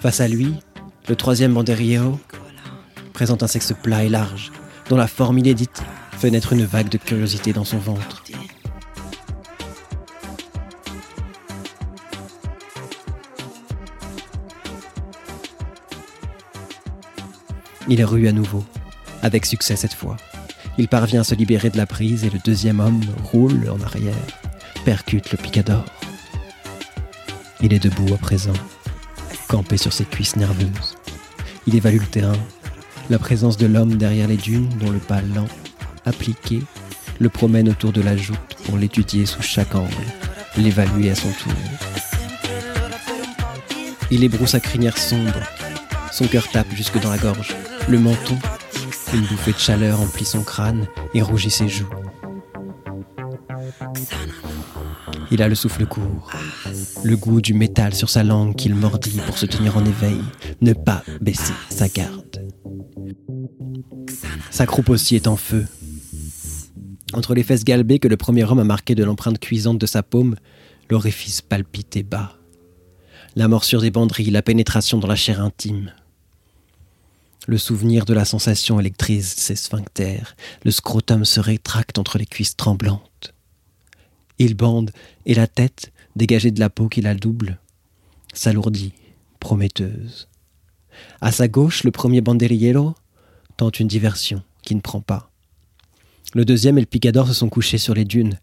Face 0.00 0.20
à 0.20 0.26
lui, 0.26 0.56
le 1.08 1.14
troisième 1.14 1.54
banderillero 1.54 2.18
présente 3.12 3.44
un 3.44 3.46
sexe 3.46 3.72
plat 3.84 4.02
et 4.02 4.08
large, 4.08 4.50
dont 4.88 4.96
la 4.96 5.06
forme 5.06 5.38
inédite 5.38 5.80
fait 6.18 6.32
naître 6.32 6.52
une 6.54 6.64
vague 6.64 6.88
de 6.88 6.98
curiosité 6.98 7.52
dans 7.52 7.62
son 7.62 7.78
ventre. 7.78 8.24
Il 17.88 18.04
rue 18.04 18.26
à 18.26 18.32
nouveau, 18.32 18.64
avec 19.22 19.46
succès 19.46 19.76
cette 19.76 19.94
fois. 19.94 20.16
Il 20.78 20.88
parvient 20.88 21.20
à 21.20 21.24
se 21.24 21.36
libérer 21.36 21.70
de 21.70 21.76
la 21.76 21.86
prise 21.86 22.24
et 22.24 22.30
le 22.30 22.40
deuxième 22.44 22.80
homme 22.80 23.02
roule 23.22 23.70
en 23.70 23.80
arrière, 23.80 24.16
percute 24.84 25.30
le 25.30 25.38
picador. 25.38 25.84
Il 27.62 27.72
est 27.72 27.78
debout 27.78 28.12
à 28.12 28.18
présent, 28.18 28.52
campé 29.48 29.76
sur 29.76 29.92
ses 29.92 30.04
cuisses 30.04 30.34
nerveuses. 30.34 30.96
Il 31.66 31.76
évalue 31.76 32.00
le 32.00 32.06
terrain, 32.06 32.36
la 33.08 33.20
présence 33.20 33.56
de 33.56 33.66
l'homme 33.66 33.96
derrière 33.96 34.26
les 34.26 34.36
dunes 34.36 34.68
dont 34.80 34.90
le 34.90 34.98
pas 34.98 35.20
lent, 35.20 35.46
appliqué, 36.04 36.62
le 37.20 37.28
promène 37.28 37.68
autour 37.68 37.92
de 37.92 38.00
la 38.00 38.16
joute 38.16 38.36
pour 38.64 38.76
l'étudier 38.76 39.26
sous 39.26 39.42
chaque 39.42 39.76
angle, 39.76 39.94
l'évaluer 40.56 41.10
à 41.10 41.14
son 41.14 41.30
tour. 41.30 41.52
Il 44.10 44.24
ébroue 44.24 44.46
sa 44.46 44.58
crinière 44.58 44.98
sombre, 44.98 45.40
son 46.10 46.26
cœur 46.26 46.48
tape 46.48 46.74
jusque 46.74 47.00
dans 47.00 47.10
la 47.10 47.18
gorge, 47.18 47.54
le 47.88 47.98
menton, 47.98 48.38
une 49.14 49.26
bouffée 49.26 49.52
de 49.52 49.58
chaleur 49.58 50.00
emplit 50.00 50.24
son 50.24 50.42
crâne 50.42 50.86
et 51.14 51.22
rougit 51.22 51.50
ses 51.50 51.68
joues. 51.68 51.88
Il 55.30 55.42
a 55.42 55.48
le 55.48 55.54
souffle 55.54 55.86
court, 55.86 56.30
le 57.04 57.16
goût 57.16 57.40
du 57.40 57.54
métal 57.54 57.94
sur 57.94 58.08
sa 58.08 58.22
langue 58.22 58.54
qu'il 58.54 58.74
mordit 58.74 59.20
pour 59.26 59.38
se 59.38 59.46
tenir 59.46 59.76
en 59.76 59.84
éveil, 59.84 60.20
ne 60.60 60.72
pas 60.72 61.02
baisser 61.20 61.52
sa 61.68 61.88
garde. 61.88 62.46
Sa 64.50 64.66
croupe 64.66 64.88
aussi 64.88 65.16
est 65.16 65.26
en 65.26 65.36
feu. 65.36 65.66
Entre 67.12 67.34
les 67.34 67.42
fesses 67.42 67.64
galbées 67.64 67.98
que 67.98 68.08
le 68.08 68.16
premier 68.16 68.44
homme 68.44 68.60
a 68.60 68.64
marquées 68.64 68.94
de 68.94 69.04
l'empreinte 69.04 69.38
cuisante 69.38 69.78
de 69.78 69.86
sa 69.86 70.02
paume, 70.02 70.36
l'orifice 70.90 71.42
palpite 71.42 71.96
et 71.96 72.02
bat. 72.02 72.36
La 73.34 73.48
morsure 73.48 73.80
des 73.80 73.90
banderilles, 73.90 74.30
la 74.30 74.42
pénétration 74.42 74.98
dans 74.98 75.08
la 75.08 75.16
chair 75.16 75.40
intime. 75.40 75.92
Le 77.46 77.58
souvenir 77.58 78.04
de 78.04 78.14
la 78.14 78.24
sensation 78.24 78.78
électrise 78.78 79.26
ses 79.26 79.56
sphincters, 79.56 80.36
le 80.64 80.70
scrotum 80.70 81.24
se 81.24 81.40
rétracte 81.40 81.98
entre 81.98 82.18
les 82.18 82.26
cuisses 82.26 82.56
tremblantes. 82.56 83.34
Il 84.38 84.54
bande, 84.54 84.90
et 85.26 85.34
la 85.34 85.46
tête, 85.46 85.91
dégagée 86.16 86.50
de 86.50 86.60
la 86.60 86.70
peau 86.70 86.88
qui 86.88 87.00
la 87.00 87.14
double, 87.14 87.58
s'alourdit, 88.32 88.92
prometteuse. 89.40 90.28
À 91.20 91.32
sa 91.32 91.48
gauche, 91.48 91.84
le 91.84 91.90
premier 91.90 92.20
banderillero 92.20 92.94
tente 93.56 93.80
une 93.80 93.88
diversion 93.88 94.42
qui 94.62 94.74
ne 94.74 94.80
prend 94.80 95.00
pas. 95.00 95.30
Le 96.34 96.44
deuxième 96.44 96.78
et 96.78 96.82
le 96.82 96.86
picador 96.86 97.28
se 97.28 97.34
sont 97.34 97.48
couchés 97.48 97.78
sur 97.78 97.94
les 97.94 98.04
dunes 98.04 98.38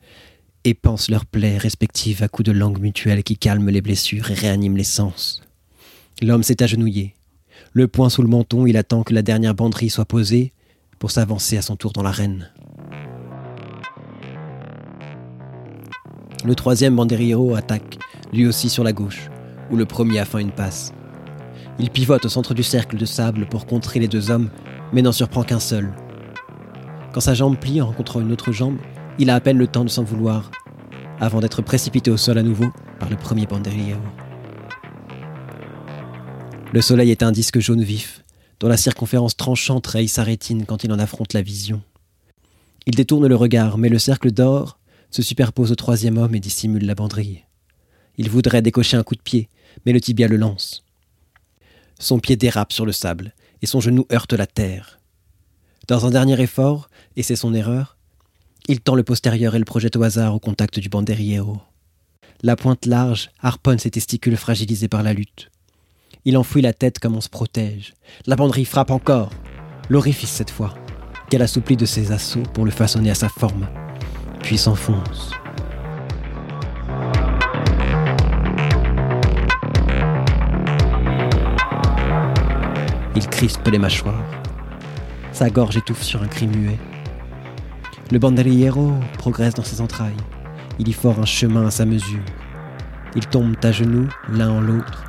et 0.64 0.74
pensent 0.74 1.10
leurs 1.10 1.26
plaies 1.26 1.58
respectives 1.58 2.22
à 2.22 2.28
coups 2.28 2.48
de 2.48 2.52
langue 2.52 2.80
mutuelle 2.80 3.24
qui 3.24 3.38
calment 3.38 3.70
les 3.70 3.82
blessures 3.82 4.30
et 4.30 4.36
réaniment 4.36 4.78
les 4.78 4.84
sens. 4.84 5.42
L'homme 6.22 6.44
s'est 6.44 6.62
agenouillé. 6.62 7.16
Le 7.74 7.88
poing 7.88 8.10
sous 8.10 8.22
le 8.22 8.28
menton, 8.28 8.66
il 8.66 8.78
attend 8.78 9.04
que 9.04 9.14
la 9.14 9.22
dernière 9.22 9.56
banderie 9.56 9.90
soit 9.90 10.06
posée 10.06 10.54
pour 10.98 11.12
s'avancer 11.12 11.58
à 11.58 11.62
son 11.62 11.76
tour 11.76 11.94
dans 11.94 12.04
l'arène. 12.04 12.52
Le 16.46 16.56
troisième 16.56 16.96
banderillero 16.96 17.54
attaque, 17.56 17.98
lui 18.32 18.48
aussi 18.48 18.70
sur 18.70 18.86
la 18.86 18.94
gauche, 18.94 19.30
où 19.72 19.76
le 19.76 19.86
premier 19.86 20.20
a 20.20 20.26
fait 20.26 20.40
une 20.40 20.52
passe. 20.52 20.94
Il 21.80 21.90
pivote 21.90 22.24
au 22.24 22.30
centre 22.30 22.54
du 22.54 22.64
cercle 22.64 22.96
de 22.96 23.06
sable 23.06 23.46
pour 23.46 23.66
contrer 23.66 24.00
les 24.00 24.08
deux 24.08 24.32
hommes, 24.32 24.50
mais 24.94 25.02
n'en 25.02 25.12
surprend 25.12 25.44
qu'un 25.44 25.60
seul. 25.60 25.92
Quand 27.12 27.20
sa 27.20 27.34
jambe 27.34 27.58
plie 27.58 27.82
en 27.82 27.88
rencontrant 27.88 28.22
une 28.22 28.32
autre 28.32 28.54
jambe, 28.54 28.78
il 29.18 29.30
a 29.30 29.36
à 29.36 29.42
peine 29.42 29.58
le 29.58 29.68
temps 29.68 29.84
de 29.84 29.90
s'en 29.90 30.04
vouloir, 30.04 30.50
avant 31.20 31.42
d'être 31.42 31.62
précipité 31.62 32.10
au 32.10 32.16
sol 32.16 32.38
à 32.38 32.44
nouveau 32.44 32.68
par 33.00 33.10
le 33.10 33.18
premier 33.18 33.46
banderiero. 33.46 34.00
Le 36.72 36.82
soleil 36.82 37.12
est 37.12 37.24
un 37.24 37.34
disque 37.34 37.60
jaune 37.60 37.84
vif, 37.84 38.24
dont 38.62 38.70
la 38.70 38.78
circonférence 38.78 39.36
tranchante 39.36 39.88
raye 39.88 40.08
sa 40.08 40.24
rétine 40.24 40.66
quand 40.66 40.86
il 40.86 40.94
en 40.94 41.00
affronte 41.00 41.34
la 41.34 41.42
vision. 41.42 41.82
Il 42.86 42.96
détourne 42.96 43.28
le 43.28 43.36
regard, 43.36 43.78
mais 43.78 43.90
le 43.90 44.00
cercle 44.00 44.32
d'or 44.32 44.79
se 45.12 45.22
superpose 45.22 45.72
au 45.72 45.76
troisième 45.76 46.18
homme 46.18 46.36
et 46.36 46.40
dissimule 46.40 46.86
la 46.86 46.96
banderille. 46.96 47.46
Il 48.18 48.30
voudrait 48.30 48.62
décocher 48.62 48.98
un 48.98 49.04
coup 49.04 49.16
de 49.16 49.22
pied, 49.22 49.50
mais 49.86 49.94
le 49.94 50.02
tibia 50.02 50.28
le 50.28 50.38
lance. 50.38 50.84
Son 52.00 52.20
pied 52.20 52.36
dérape 52.36 52.74
sur 52.74 52.86
le 52.86 52.92
sable, 52.92 53.34
et 53.62 53.66
son 53.66 53.80
genou 53.80 54.06
heurte 54.12 54.34
la 54.34 54.48
terre. 54.48 55.00
Dans 55.88 56.06
un 56.06 56.12
dernier 56.12 56.40
effort, 56.42 56.90
et 57.16 57.24
c'est 57.24 57.36
son 57.36 57.54
erreur, 57.54 57.98
il 58.68 58.82
tend 58.82 58.96
le 58.96 59.04
postérieur 59.04 59.56
et 59.56 59.60
le 59.60 59.66
projette 59.66 59.96
au 59.96 60.04
hasard 60.04 60.36
au 60.36 60.40
contact 60.40 60.80
du 60.80 60.90
banderillero. 60.90 61.60
La 62.42 62.56
pointe 62.56 62.86
large 62.86 63.32
harponne 63.40 63.80
ses 63.80 63.92
testicules 63.92 64.38
fragilisés 64.38 64.88
par 64.88 65.04
la 65.04 65.14
lutte. 65.14 65.50
Il 66.26 66.38
enfouit 66.38 66.62
la 66.62 66.74
tête 66.74 67.00
comme 67.00 67.16
on 67.16 67.22
se 67.22 67.30
protège. 67.30 67.94
La 68.26 68.36
banderie 68.36 68.66
frappe 68.66 68.92
encore. 68.92 69.32
L'orifice 69.90 70.30
cette 70.30 70.52
fois, 70.52 70.76
qu'elle 71.30 71.42
assouplit 71.42 71.78
de 71.78 71.86
ses 71.86 72.12
assauts 72.12 72.44
pour 72.54 72.66
le 72.66 72.72
façonner 72.72 73.10
à 73.10 73.16
sa 73.16 73.30
forme, 73.30 73.68
puis 74.42 74.58
s'enfonce. 74.58 75.32
Il 83.16 83.28
crispe 83.28 83.68
les 83.68 83.80
mâchoires. 83.80 84.24
Sa 85.34 85.50
gorge 85.50 85.78
étouffe 85.78 86.04
sur 86.04 86.22
un 86.22 86.28
cri 86.28 86.48
muet. 86.48 86.80
Le 88.12 88.20
banderillero 88.20 88.94
progresse 89.18 89.54
dans 89.54 89.64
ses 89.64 89.82
entrailles. 89.82 90.18
Il 90.80 90.88
y 90.88 90.94
fore 90.94 91.20
un 91.20 91.26
chemin 91.26 91.68
à 91.68 91.72
sa 91.72 91.86
mesure. 91.86 92.24
Ils 93.16 93.28
tombent 93.28 93.56
à 93.64 93.72
genoux, 93.72 94.08
l'un 94.30 94.50
en 94.50 94.62
l'autre, 94.62 95.04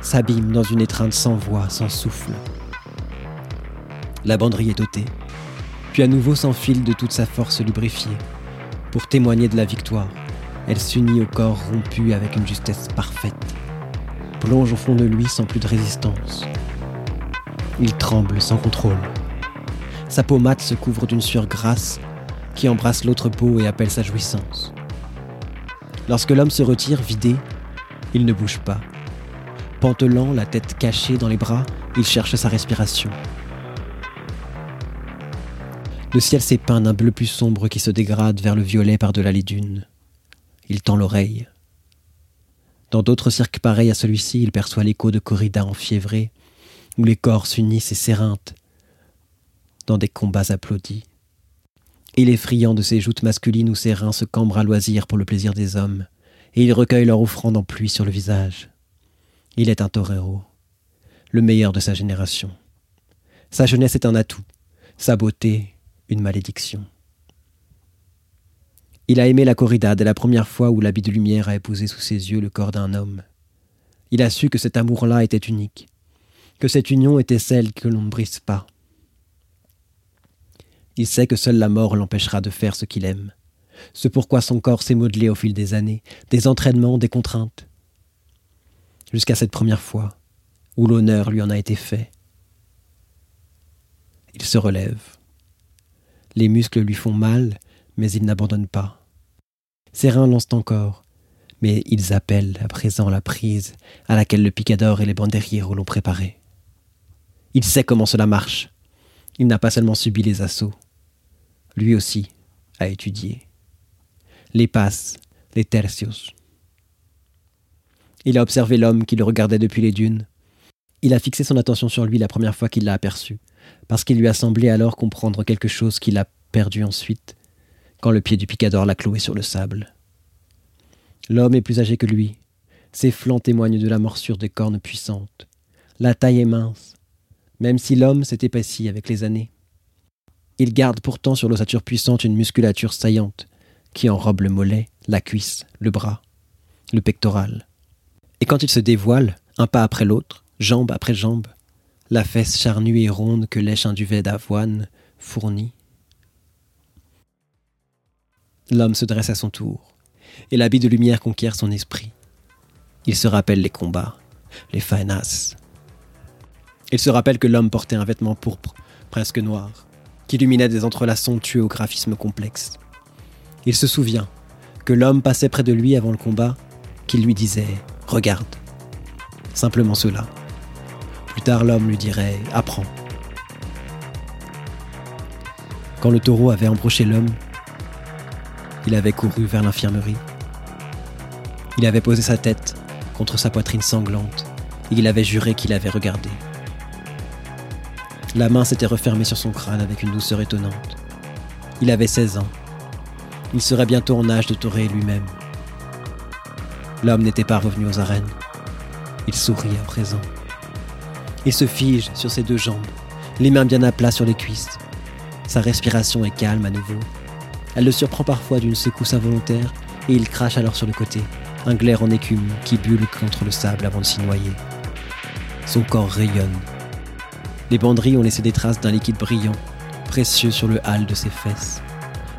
s'abîment 0.00 0.52
dans 0.52 0.62
une 0.62 0.80
étreinte 0.80 1.12
sans 1.12 1.34
voix, 1.34 1.68
sans 1.68 1.88
souffle. 1.88 2.32
La 4.24 4.36
banderie 4.36 4.70
est 4.70 4.80
ôtée, 4.80 5.04
puis 5.92 6.02
à 6.02 6.06
nouveau 6.06 6.34
s'enfile 6.34 6.84
de 6.84 6.92
toute 6.92 7.12
sa 7.12 7.26
force 7.26 7.60
lubrifiée. 7.60 8.16
Pour 8.94 9.08
témoigner 9.08 9.48
de 9.48 9.56
la 9.56 9.64
victoire, 9.64 10.06
elle 10.68 10.78
s'unit 10.78 11.20
au 11.20 11.26
corps 11.26 11.58
rompu 11.72 12.12
avec 12.12 12.36
une 12.36 12.46
justesse 12.46 12.86
parfaite, 12.94 13.34
plonge 14.38 14.72
au 14.72 14.76
fond 14.76 14.94
de 14.94 15.02
lui 15.04 15.26
sans 15.26 15.42
plus 15.42 15.58
de 15.58 15.66
résistance. 15.66 16.44
Il 17.80 17.92
tremble 17.94 18.40
sans 18.40 18.56
contrôle. 18.56 18.96
Sa 20.08 20.22
peau 20.22 20.38
mate 20.38 20.60
se 20.60 20.74
couvre 20.74 21.08
d'une 21.08 21.20
sueur 21.20 21.48
grasse 21.48 21.98
qui 22.54 22.68
embrasse 22.68 23.04
l'autre 23.04 23.28
peau 23.28 23.58
et 23.58 23.66
appelle 23.66 23.90
sa 23.90 24.04
jouissance. 24.04 24.72
Lorsque 26.08 26.30
l'homme 26.30 26.52
se 26.52 26.62
retire, 26.62 27.02
vidé, 27.02 27.34
il 28.14 28.24
ne 28.24 28.32
bouge 28.32 28.60
pas. 28.60 28.78
Pantelant, 29.80 30.32
la 30.32 30.46
tête 30.46 30.78
cachée 30.78 31.18
dans 31.18 31.26
les 31.26 31.36
bras, 31.36 31.64
il 31.96 32.06
cherche 32.06 32.36
sa 32.36 32.48
respiration. 32.48 33.10
Le 36.14 36.20
ciel 36.20 36.40
s'épeint 36.40 36.80
d'un 36.80 36.94
bleu 36.94 37.10
plus 37.10 37.26
sombre 37.26 37.66
qui 37.66 37.80
se 37.80 37.90
dégrade 37.90 38.40
vers 38.40 38.54
le 38.54 38.62
violet 38.62 38.98
par-delà 38.98 39.32
les 39.32 39.42
dunes. 39.42 39.88
Il 40.68 40.80
tend 40.80 40.94
l'oreille. 40.94 41.48
Dans 42.92 43.02
d'autres 43.02 43.30
cirques 43.30 43.58
pareils 43.58 43.90
à 43.90 43.94
celui-ci, 43.94 44.40
il 44.40 44.52
perçoit 44.52 44.84
l'écho 44.84 45.10
de 45.10 45.18
corridas 45.18 45.64
enfiévrées, 45.64 46.30
où 46.98 47.02
les 47.02 47.16
corps 47.16 47.48
s'unissent 47.48 47.90
et 47.90 47.96
s'éreintent 47.96 48.54
dans 49.88 49.98
des 49.98 50.06
combats 50.06 50.52
applaudis. 50.52 51.02
Il 52.16 52.30
est 52.30 52.36
friand 52.36 52.74
de 52.74 52.82
ses 52.82 53.00
joutes 53.00 53.24
masculines 53.24 53.68
où 53.68 53.74
ses 53.74 53.92
reins 53.92 54.12
se 54.12 54.24
cambrent 54.24 54.58
à 54.58 54.62
loisir 54.62 55.08
pour 55.08 55.18
le 55.18 55.24
plaisir 55.24 55.52
des 55.52 55.74
hommes, 55.74 56.06
et 56.54 56.62
il 56.62 56.72
recueille 56.72 57.06
leur 57.06 57.20
offrande 57.20 57.56
en 57.56 57.64
pluie 57.64 57.88
sur 57.88 58.04
le 58.04 58.12
visage. 58.12 58.70
Il 59.56 59.68
est 59.68 59.80
un 59.80 59.88
torero, 59.88 60.42
le 61.32 61.42
meilleur 61.42 61.72
de 61.72 61.80
sa 61.80 61.92
génération. 61.92 62.52
Sa 63.50 63.66
jeunesse 63.66 63.96
est 63.96 64.06
un 64.06 64.14
atout, 64.14 64.44
sa 64.96 65.16
beauté 65.16 65.73
une 66.08 66.20
malédiction. 66.20 66.84
Il 69.08 69.20
a 69.20 69.26
aimé 69.26 69.44
la 69.44 69.54
corrida 69.54 69.94
dès 69.94 70.04
la 70.04 70.14
première 70.14 70.48
fois 70.48 70.70
où 70.70 70.80
l'habit 70.80 71.02
de 71.02 71.10
lumière 71.10 71.48
a 71.48 71.54
épousé 71.54 71.86
sous 71.86 72.00
ses 72.00 72.30
yeux 72.30 72.40
le 72.40 72.50
corps 72.50 72.72
d'un 72.72 72.94
homme. 72.94 73.22
Il 74.10 74.22
a 74.22 74.30
su 74.30 74.48
que 74.48 74.58
cet 74.58 74.76
amour-là 74.76 75.24
était 75.24 75.36
unique, 75.36 75.88
que 76.58 76.68
cette 76.68 76.90
union 76.90 77.18
était 77.18 77.38
celle 77.38 77.72
que 77.72 77.88
l'on 77.88 78.02
ne 78.02 78.10
brise 78.10 78.40
pas. 78.40 78.66
Il 80.96 81.06
sait 81.06 81.26
que 81.26 81.36
seule 81.36 81.58
la 81.58 81.68
mort 81.68 81.96
l'empêchera 81.96 82.40
de 82.40 82.50
faire 82.50 82.76
ce 82.76 82.84
qu'il 82.84 83.04
aime, 83.04 83.32
ce 83.92 84.08
pourquoi 84.08 84.40
son 84.40 84.60
corps 84.60 84.82
s'est 84.82 84.94
modelé 84.94 85.28
au 85.28 85.34
fil 85.34 85.52
des 85.52 85.74
années, 85.74 86.02
des 86.30 86.46
entraînements, 86.46 86.98
des 86.98 87.08
contraintes. 87.08 87.66
Jusqu'à 89.12 89.34
cette 89.34 89.50
première 89.50 89.80
fois, 89.80 90.16
où 90.76 90.86
l'honneur 90.86 91.30
lui 91.30 91.42
en 91.42 91.50
a 91.50 91.58
été 91.58 91.76
fait. 91.76 92.10
Il 94.34 94.42
se 94.42 94.58
relève. 94.58 95.13
Les 96.36 96.48
muscles 96.48 96.80
lui 96.80 96.94
font 96.94 97.12
mal, 97.12 97.58
mais 97.96 98.10
il 98.10 98.24
n'abandonne 98.24 98.66
pas. 98.66 99.06
Ses 99.92 100.10
reins 100.10 100.26
lancent 100.26 100.52
encore, 100.52 101.04
mais 101.62 101.82
ils 101.86 102.12
appellent 102.12 102.58
à 102.60 102.68
présent 102.68 103.08
la 103.08 103.20
prise 103.20 103.74
à 104.08 104.16
laquelle 104.16 104.42
le 104.42 104.50
picador 104.50 105.00
et 105.00 105.06
les 105.06 105.14
banderilleros 105.14 105.74
l'ont 105.74 105.84
préparé. 105.84 106.40
Il 107.54 107.62
sait 107.62 107.84
comment 107.84 108.06
cela 108.06 108.26
marche. 108.26 108.70
Il 109.38 109.46
n'a 109.46 109.58
pas 109.58 109.70
seulement 109.70 109.94
subi 109.94 110.22
les 110.22 110.42
assauts. 110.42 110.74
Lui 111.76 111.94
aussi 111.94 112.28
a 112.80 112.88
étudié. 112.88 113.42
Les 114.52 114.66
passes, 114.66 115.16
les 115.54 115.64
tercios. 115.64 116.32
Il 118.24 118.38
a 118.38 118.42
observé 118.42 118.76
l'homme 118.76 119.04
qui 119.04 119.16
le 119.16 119.24
regardait 119.24 119.58
depuis 119.58 119.82
les 119.82 119.92
dunes. 119.92 120.26
Il 121.02 121.14
a 121.14 121.18
fixé 121.20 121.44
son 121.44 121.56
attention 121.56 121.88
sur 121.88 122.06
lui 122.06 122.18
la 122.18 122.28
première 122.28 122.54
fois 122.54 122.68
qu'il 122.68 122.84
l'a 122.84 122.94
aperçu, 122.94 123.38
parce 123.88 124.04
qu'il 124.04 124.18
lui 124.18 124.28
a 124.28 124.34
semblé 124.34 124.68
alors 124.68 124.96
comprendre 124.96 125.44
quelque 125.44 125.68
chose 125.68 125.98
qu'il 125.98 126.18
a 126.18 126.26
perdu 126.52 126.84
ensuite, 126.84 127.36
quand 128.00 128.10
le 128.10 128.20
pied 128.20 128.36
du 128.36 128.46
picador 128.46 128.86
l'a 128.86 128.94
cloué 128.94 129.18
sur 129.18 129.34
le 129.34 129.42
sable. 129.42 129.94
L'homme 131.28 131.54
est 131.54 131.62
plus 131.62 131.80
âgé 131.80 131.96
que 131.96 132.06
lui. 132.06 132.36
Ses 132.92 133.10
flancs 133.10 133.40
témoignent 133.40 133.78
de 133.78 133.88
la 133.88 133.98
morsure 133.98 134.36
des 134.36 134.48
cornes 134.48 134.78
puissantes. 134.78 135.48
La 135.98 136.14
taille 136.14 136.40
est 136.40 136.44
mince, 136.44 136.94
même 137.60 137.78
si 137.78 137.96
l'homme 137.96 138.24
s'est 138.24 138.38
épaissi 138.42 138.88
avec 138.88 139.08
les 139.08 139.24
années. 139.24 139.50
Il 140.58 140.72
garde 140.72 141.00
pourtant 141.00 141.34
sur 141.34 141.48
l'ossature 141.48 141.82
puissante 141.82 142.24
une 142.24 142.36
musculature 142.36 142.92
saillante, 142.92 143.48
qui 143.94 144.08
enrobe 144.08 144.42
le 144.42 144.50
mollet, 144.50 144.88
la 145.08 145.20
cuisse, 145.20 145.66
le 145.78 145.90
bras, 145.90 146.22
le 146.92 147.00
pectoral. 147.00 147.66
Et 148.40 148.46
quand 148.46 148.62
il 148.62 148.70
se 148.70 148.80
dévoile, 148.80 149.36
un 149.58 149.66
pas 149.66 149.82
après 149.82 150.04
l'autre, 150.04 150.44
jambe 150.60 150.92
après 150.92 151.14
jambe, 151.14 151.46
la 152.10 152.24
fesse 152.24 152.58
charnue 152.58 153.00
et 153.00 153.08
ronde 153.08 153.48
que 153.48 153.60
lèche 153.60 153.86
un 153.86 153.92
duvet 153.92 154.22
d'avoine 154.22 154.88
fournit. 155.18 155.72
L'homme 158.70 158.94
se 158.94 159.04
dresse 159.04 159.30
à 159.30 159.34
son 159.34 159.50
tour, 159.50 159.94
et 160.50 160.56
l'habit 160.56 160.80
de 160.80 160.88
lumière 160.88 161.20
conquiert 161.20 161.54
son 161.54 161.70
esprit. 161.70 162.12
Il 163.06 163.16
se 163.16 163.28
rappelle 163.28 163.60
les 163.60 163.70
combats, 163.70 164.16
les 164.72 164.80
faenas, 164.80 165.56
il 166.94 167.00
se 167.00 167.10
rappelle 167.10 167.40
que 167.40 167.48
l'homme 167.48 167.70
portait 167.70 167.96
un 167.96 168.04
vêtement 168.04 168.36
pourpre, 168.36 168.74
presque 169.10 169.38
noir, 169.38 169.70
qui 170.28 170.36
illuminait 170.36 170.68
des 170.68 170.84
entrelacs 170.84 171.18
somptueux 171.18 171.64
au 171.64 171.66
graphisme 171.66 172.14
complexe. 172.14 172.74
Il 173.66 173.74
se 173.74 173.88
souvient 173.88 174.28
que 174.84 174.92
l'homme 174.92 175.20
passait 175.20 175.48
près 175.48 175.64
de 175.64 175.72
lui 175.72 175.96
avant 175.96 176.12
le 176.12 176.16
combat, 176.16 176.56
qu'il 177.08 177.24
lui 177.24 177.34
disait⁇ 177.34 177.62
Regarde!⁇ 178.06 178.46
Simplement 179.54 179.96
cela. 179.96 180.26
L'homme 181.46 181.88
lui 181.88 181.98
dirait⁇ 181.98 182.40
Apprends⁇ 182.54 182.82
Quand 186.00 186.10
le 186.10 186.18
taureau 186.18 186.50
avait 186.50 186.68
embroché 186.68 187.04
l'homme, 187.04 187.28
il 188.86 188.94
avait 188.94 189.12
couru 189.12 189.44
vers 189.44 189.62
l'infirmerie. 189.62 190.16
Il 191.76 191.86
avait 191.86 192.00
posé 192.00 192.22
sa 192.22 192.38
tête 192.38 192.74
contre 193.12 193.38
sa 193.38 193.50
poitrine 193.50 193.82
sanglante 193.82 194.46
et 194.90 194.94
il 194.94 195.06
avait 195.06 195.24
juré 195.24 195.54
qu'il 195.54 195.74
avait 195.74 195.90
regardé. 195.90 196.30
La 198.34 198.48
main 198.48 198.64
s'était 198.64 198.86
refermée 198.86 199.24
sur 199.24 199.36
son 199.36 199.50
crâne 199.50 199.82
avec 199.82 200.02
une 200.02 200.12
douceur 200.12 200.40
étonnante. 200.40 200.96
Il 201.82 201.90
avait 201.90 202.06
16 202.06 202.38
ans. 202.38 202.48
Il 203.52 203.60
serait 203.60 203.86
bientôt 203.86 204.16
en 204.16 204.30
âge 204.30 204.46
de 204.46 204.54
torer 204.54 204.88
lui-même. 204.88 205.26
L'homme 207.02 207.22
n'était 207.22 207.44
pas 207.44 207.58
revenu 207.58 207.86
aux 207.86 208.00
arènes. 208.00 208.26
Il 209.26 209.34
sourit 209.34 209.76
à 209.80 209.84
présent. 209.84 210.20
Il 211.46 211.52
se 211.52 211.66
fige 211.66 212.10
sur 212.14 212.30
ses 212.30 212.42
deux 212.42 212.56
jambes, 212.56 212.86
les 213.38 213.50
mains 213.50 213.64
bien 213.64 213.82
à 213.82 213.92
plat 213.92 214.10
sur 214.10 214.24
les 214.24 214.34
cuisses. 214.34 214.78
Sa 215.46 215.60
respiration 215.60 216.24
est 216.24 216.34
calme 216.34 216.64
à 216.64 216.70
nouveau. 216.70 216.98
Elle 217.74 217.84
le 217.84 217.92
surprend 217.92 218.24
parfois 218.24 218.60
d'une 218.60 218.74
secousse 218.74 219.14
involontaire 219.14 219.72
et 220.08 220.14
il 220.14 220.28
crache 220.28 220.56
alors 220.56 220.76
sur 220.76 220.86
le 220.86 220.92
côté, 220.92 221.20
un 221.66 221.74
glaire 221.74 222.02
en 222.02 222.10
écume 222.10 222.48
qui 222.64 222.78
bulle 222.78 223.06
contre 223.20 223.44
le 223.44 223.50
sable 223.50 223.84
avant 223.84 224.00
de 224.00 224.04
s'y 224.04 224.20
noyer. 224.20 224.52
Son 225.66 225.82
corps 225.82 226.10
rayonne 226.10 226.56
Les 227.70 227.78
banderies 227.78 228.16
ont 228.16 228.22
laissé 228.22 228.42
des 228.42 228.52
traces 228.52 228.80
d'un 228.80 228.92
liquide 228.92 229.18
brillant, 229.18 229.52
précieux 230.06 230.50
sur 230.50 230.68
le 230.68 230.80
hal 230.86 231.04
de 231.04 231.14
ses 231.14 231.30
fesses 231.30 231.82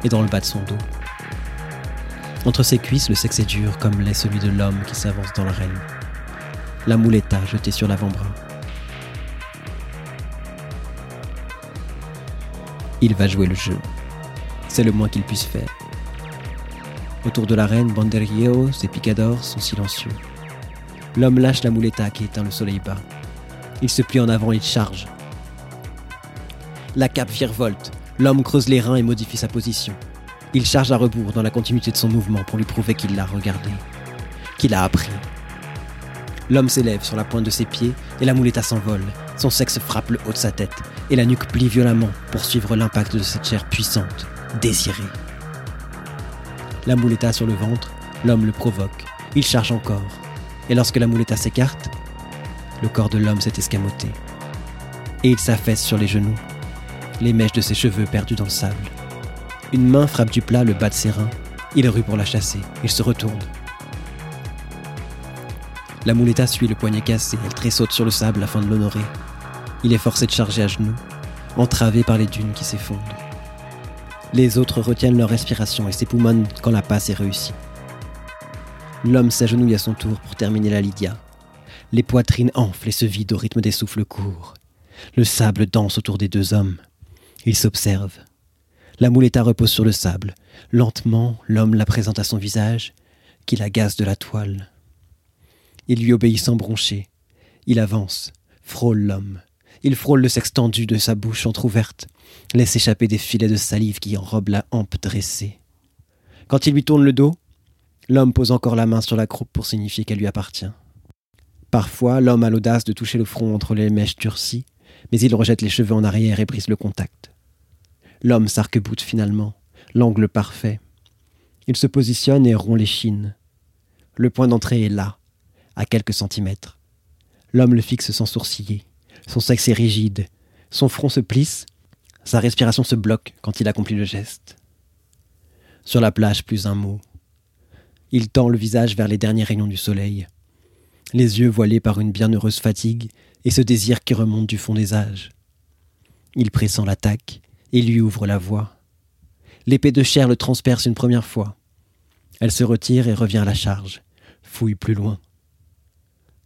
et 0.04 0.10
dans 0.10 0.22
le 0.22 0.28
bas 0.28 0.40
de 0.40 0.46
son 0.46 0.60
dos. 0.64 0.78
Entre 2.46 2.64
ses 2.64 2.78
cuisses, 2.78 3.10
le 3.10 3.16
sexe 3.16 3.40
est 3.40 3.46
dur 3.46 3.78
comme 3.80 4.00
l'est 4.02 4.14
celui 4.14 4.40
de 4.40 4.50
l'homme 4.50 4.80
qui 4.88 4.96
s'avance 4.96 5.34
dans 5.36 5.46
l'arène. 5.46 5.80
La 6.86 6.98
mouletta 6.98 7.44
jetée 7.46 7.72
sur 7.72 7.88
l'avant-bras. 7.88 8.34
Il 13.06 13.14
va 13.14 13.28
jouer 13.28 13.46
le 13.46 13.54
jeu. 13.54 13.78
C'est 14.68 14.82
le 14.82 14.92
moins 14.92 15.10
qu'il 15.10 15.22
puisse 15.22 15.44
faire. 15.44 15.70
Autour 17.24 17.46
de 17.46 17.54
l'arène, 17.54 17.94
banderilleros 17.94 18.72
et 18.82 18.88
picadors 18.88 19.44
sont 19.44 19.60
silencieux. 19.60 20.10
L'homme 21.16 21.38
lâche 21.38 21.62
la 21.62 21.70
mouletta 21.70 22.10
qui 22.10 22.24
éteint 22.24 22.42
le 22.42 22.50
soleil 22.50 22.80
bas. 22.84 22.98
Il 23.84 23.92
se 23.92 24.02
plie 24.02 24.20
en 24.20 24.28
avant 24.28 24.52
et 24.52 24.60
charge. 24.60 25.06
La 26.96 27.08
cape 27.08 27.30
virevolte. 27.30 27.92
L'homme 28.18 28.42
creuse 28.42 28.70
les 28.70 28.82
reins 28.82 28.96
et 28.96 29.04
modifie 29.04 29.38
sa 29.38 29.48
position. 29.48 29.94
Il 30.56 30.66
charge 30.66 30.92
à 30.92 30.98
rebours 30.98 31.32
dans 31.32 31.44
la 31.44 31.52
continuité 31.52 31.92
de 31.92 31.98
son 31.98 32.10
mouvement 32.10 32.44
pour 32.44 32.58
lui 32.58 32.66
prouver 32.66 32.96
qu'il 32.96 33.16
l'a 33.16 33.28
regardé, 33.28 33.70
qu'il 34.58 34.74
a 34.74 34.84
appris. 34.84 35.12
L'homme 36.50 36.70
s'élève 36.70 37.04
sur 37.04 37.18
la 37.18 37.24
pointe 37.24 37.46
de 37.46 37.52
ses 37.52 37.66
pieds 37.66 37.94
et 38.20 38.26
la 38.26 38.34
mouletta 38.34 38.64
s'envole. 38.64 39.06
Son 39.38 39.50
sexe 39.50 39.80
frappe 39.80 40.10
le 40.12 40.20
haut 40.26 40.32
de 40.32 40.38
sa 40.38 40.52
tête 40.52 40.76
et 41.10 41.16
la 41.16 41.26
nuque 41.26 41.48
plie 41.48 41.68
violemment 41.68 42.10
pour 42.32 42.44
suivre 42.44 42.76
l'impact 42.76 43.16
de 43.16 43.24
cette 43.24 43.48
chair 43.48 43.66
puissante, 43.66 44.28
désirée. 44.62 45.04
La 46.86 46.96
mouletta 46.96 47.34
sur 47.34 47.46
le 47.46 47.54
ventre, 47.54 47.92
l'homme 48.24 48.46
le 48.46 48.52
provoque. 48.52 49.06
Il 49.36 49.46
charge 49.46 49.72
encore. 49.72 50.04
Et 50.70 50.76
lorsque 50.76 50.98
la 50.98 51.08
mouletta 51.08 51.36
s'écarte, 51.36 51.90
le 52.82 52.90
corps 52.90 53.10
de 53.10 53.18
l'homme 53.18 53.42
s'est 53.42 53.54
escamoté. 53.58 54.08
Et 55.24 55.30
il 55.30 55.40
s'affaisse 55.40 55.84
sur 55.84 55.98
les 55.98 56.08
genoux, 56.08 56.36
les 57.22 57.34
mèches 57.34 57.54
de 57.54 57.62
ses 57.62 57.76
cheveux 57.76 58.06
perdus 58.06 58.36
dans 58.36 58.44
le 58.46 58.50
sable. 58.50 58.76
Une 59.74 59.88
main 59.88 60.08
frappe 60.08 60.32
du 60.32 60.42
plat 60.42 60.64
le 60.64 60.74
bas 60.74 60.90
de 60.90 60.94
ses 60.94 61.12
reins. 61.12 61.30
Il 61.76 61.90
rue 61.90 62.04
pour 62.04 62.18
la 62.18 62.26
chasser. 62.26 62.60
Il 62.84 62.90
se 62.90 63.04
retourne. 63.04 63.40
La 66.06 66.14
mouletta 66.14 66.46
suit 66.48 66.68
le 66.68 66.76
poignet 66.76 67.02
cassé. 67.02 67.38
Elle 67.44 67.54
tressaute 67.54 67.92
sur 67.92 68.06
le 68.06 68.12
sable 68.12 68.44
afin 68.44 68.62
de 68.62 68.68
l'honorer. 68.68 69.02
Il 69.86 69.94
est 69.94 70.00
forcé 70.00 70.26
de 70.26 70.32
charger 70.32 70.64
à 70.64 70.68
genoux, 70.68 70.96
entravé 71.58 72.04
par 72.04 72.18
les 72.18 72.26
dunes 72.26 72.54
qui 72.54 72.64
s'effondrent. 72.64 73.20
Les 74.34 74.58
autres 74.58 74.82
retiennent 74.82 75.20
leur 75.20 75.30
respiration 75.30 75.88
et 75.88 75.92
s'époumonnent 75.92 76.48
quand 76.64 76.72
la 76.72 76.82
passe 76.82 77.12
est 77.12 77.14
réussie. 77.14 77.54
L'homme 79.04 79.30
s'agenouille 79.30 79.76
à 79.76 79.78
son 79.78 79.94
tour 79.94 80.20
pour 80.22 80.36
terminer 80.36 80.72
la 80.72 80.82
Lydia. 80.82 81.20
Les 81.92 82.02
poitrines 82.02 82.50
enflent 82.56 82.88
et 82.90 82.92
se 82.92 83.06
vident 83.06 83.36
au 83.36 83.38
rythme 83.38 83.62
des 83.62 83.70
souffles 83.70 84.06
courts. 84.06 84.56
Le 85.16 85.24
sable 85.24 85.68
danse 85.68 86.00
autour 86.00 86.18
des 86.18 86.30
deux 86.30 86.56
hommes. 86.56 86.78
Ils 87.46 87.56
s'observent. 87.56 88.22
La 89.00 89.12
mouletta 89.12 89.44
repose 89.44 89.70
sur 89.70 89.86
le 89.86 89.92
sable. 89.92 90.34
Lentement, 90.72 91.38
l'homme 91.48 91.76
la 91.76 91.86
présente 91.86 92.18
à 92.18 92.24
son 92.24 92.38
visage, 92.38 92.96
qu'il 93.46 93.62
agace 93.62 93.98
de 93.98 94.04
la 94.04 94.16
toile. 94.16 94.72
Il 95.88 96.04
lui 96.04 96.12
obéit 96.12 96.40
sans 96.40 96.56
broncher. 96.56 97.08
Il 97.68 97.78
avance, 97.78 98.34
frôle 98.64 98.98
l'homme. 98.98 99.42
Il 99.86 99.96
frôle 99.96 100.22
le 100.22 100.30
sexe 100.30 100.52
tendu 100.52 100.88
de 100.88 100.98
sa 100.98 101.14
bouche 101.14 101.46
entr'ouverte, 101.46 102.08
laisse 102.56 102.76
échapper 102.76 103.08
des 103.08 103.20
filets 103.20 103.48
de 103.48 103.56
salive 103.56 104.00
qui 104.00 104.18
enrobent 104.18 104.50
la 104.50 104.66
hampe 104.72 105.00
dressée. 105.00 105.60
Quand 106.48 106.66
il 106.66 106.74
lui 106.74 106.84
tourne 106.84 107.04
le 107.04 107.14
dos, 107.14 107.36
l'homme 108.10 108.34
pose 108.34 108.50
encore 108.50 108.76
la 108.76 108.88
main 108.88 109.02
sur 109.02 109.16
la 109.16 109.28
croupe 109.28 109.52
pour 109.54 109.68
signifier 109.68 110.04
qu'elle 110.04 110.18
lui 110.18 110.26
appartient. 110.26 110.72
Parfois, 111.70 112.20
l'homme 112.20 112.44
a 112.44 112.50
l'audace 112.50 112.84
de 112.84 112.94
toucher 112.94 113.20
le 113.20 113.26
front 113.26 113.54
entre 113.54 113.76
les 113.76 113.92
mèches 113.92 114.16
durcies, 114.16 114.66
mais 115.12 115.20
il 115.20 115.36
rejette 115.36 115.62
les 115.62 115.70
cheveux 115.70 115.94
en 115.94 116.04
arrière 116.04 116.40
et 116.40 116.46
brise 116.46 116.68
le 116.68 116.76
contact. 116.76 117.32
L'homme 118.24 118.48
s'arc-boute 118.48 119.02
finalement, 119.02 119.54
l'angle 119.94 120.28
parfait. 120.28 120.80
Il 121.68 121.78
se 121.78 121.86
positionne 121.86 122.48
et 122.48 122.56
rompt 122.56 122.80
les 122.80 122.88
chines. 122.88 123.36
Le 124.16 124.32
point 124.32 124.48
d'entrée 124.48 124.82
est 124.82 124.90
là, 124.90 125.20
à 125.76 125.86
quelques 125.86 126.14
centimètres. 126.16 126.80
L'homme 127.54 127.76
le 127.76 127.82
fixe 127.82 128.10
sans 128.10 128.26
sourciller. 128.26 128.84
Son 129.28 129.40
sexe 129.40 129.68
est 129.68 129.74
rigide. 129.74 130.28
Son 130.70 130.90
front 130.90 131.10
se 131.10 131.20
plisse. 131.20 131.66
Sa 132.24 132.40
respiration 132.40 132.84
se 132.84 132.96
bloque 132.96 133.34
quand 133.42 133.60
il 133.60 133.68
accomplit 133.68 133.96
le 133.96 134.04
geste. 134.04 134.58
Sur 135.84 136.02
la 136.02 136.12
plage, 136.12 136.44
plus 136.44 136.66
un 136.66 136.76
mot. 136.76 137.00
Il 138.12 138.30
tend 138.30 138.50
le 138.50 138.58
visage 138.58 138.96
vers 138.96 139.08
les 139.08 139.18
derniers 139.18 139.44
rayons 139.44 139.68
du 139.68 139.78
soleil. 139.78 140.28
Les 141.14 141.40
yeux 141.40 141.50
voilés 141.50 141.80
par 141.80 142.00
une 142.00 142.12
bienheureuse 142.12 142.60
fatigue 142.60 143.10
et 143.44 143.52
ce 143.52 143.62
désir 143.62 144.04
qui 144.04 144.14
remonte 144.14 144.48
du 144.48 144.58
fond 144.58 144.74
des 144.74 144.94
âges. 144.94 145.30
Il 146.36 146.52
pressent 146.52 146.84
l'attaque 146.84 147.42
et 147.72 147.82
lui 147.82 148.02
ouvre 148.02 148.26
la 148.26 148.38
voie. 148.38 148.80
L'épée 149.68 149.92
de 149.92 150.04
chair 150.04 150.28
le 150.28 150.36
transperce 150.36 150.86
une 150.86 150.96
première 150.96 151.26
fois. 151.26 151.56
Elle 152.40 152.52
se 152.52 152.64
retire 152.64 153.08
et 153.08 153.14
revient 153.14 153.38
à 153.40 153.46
la 153.46 153.54
charge, 153.54 154.02
fouille 154.44 154.76
plus 154.76 154.94
loin. 154.94 155.20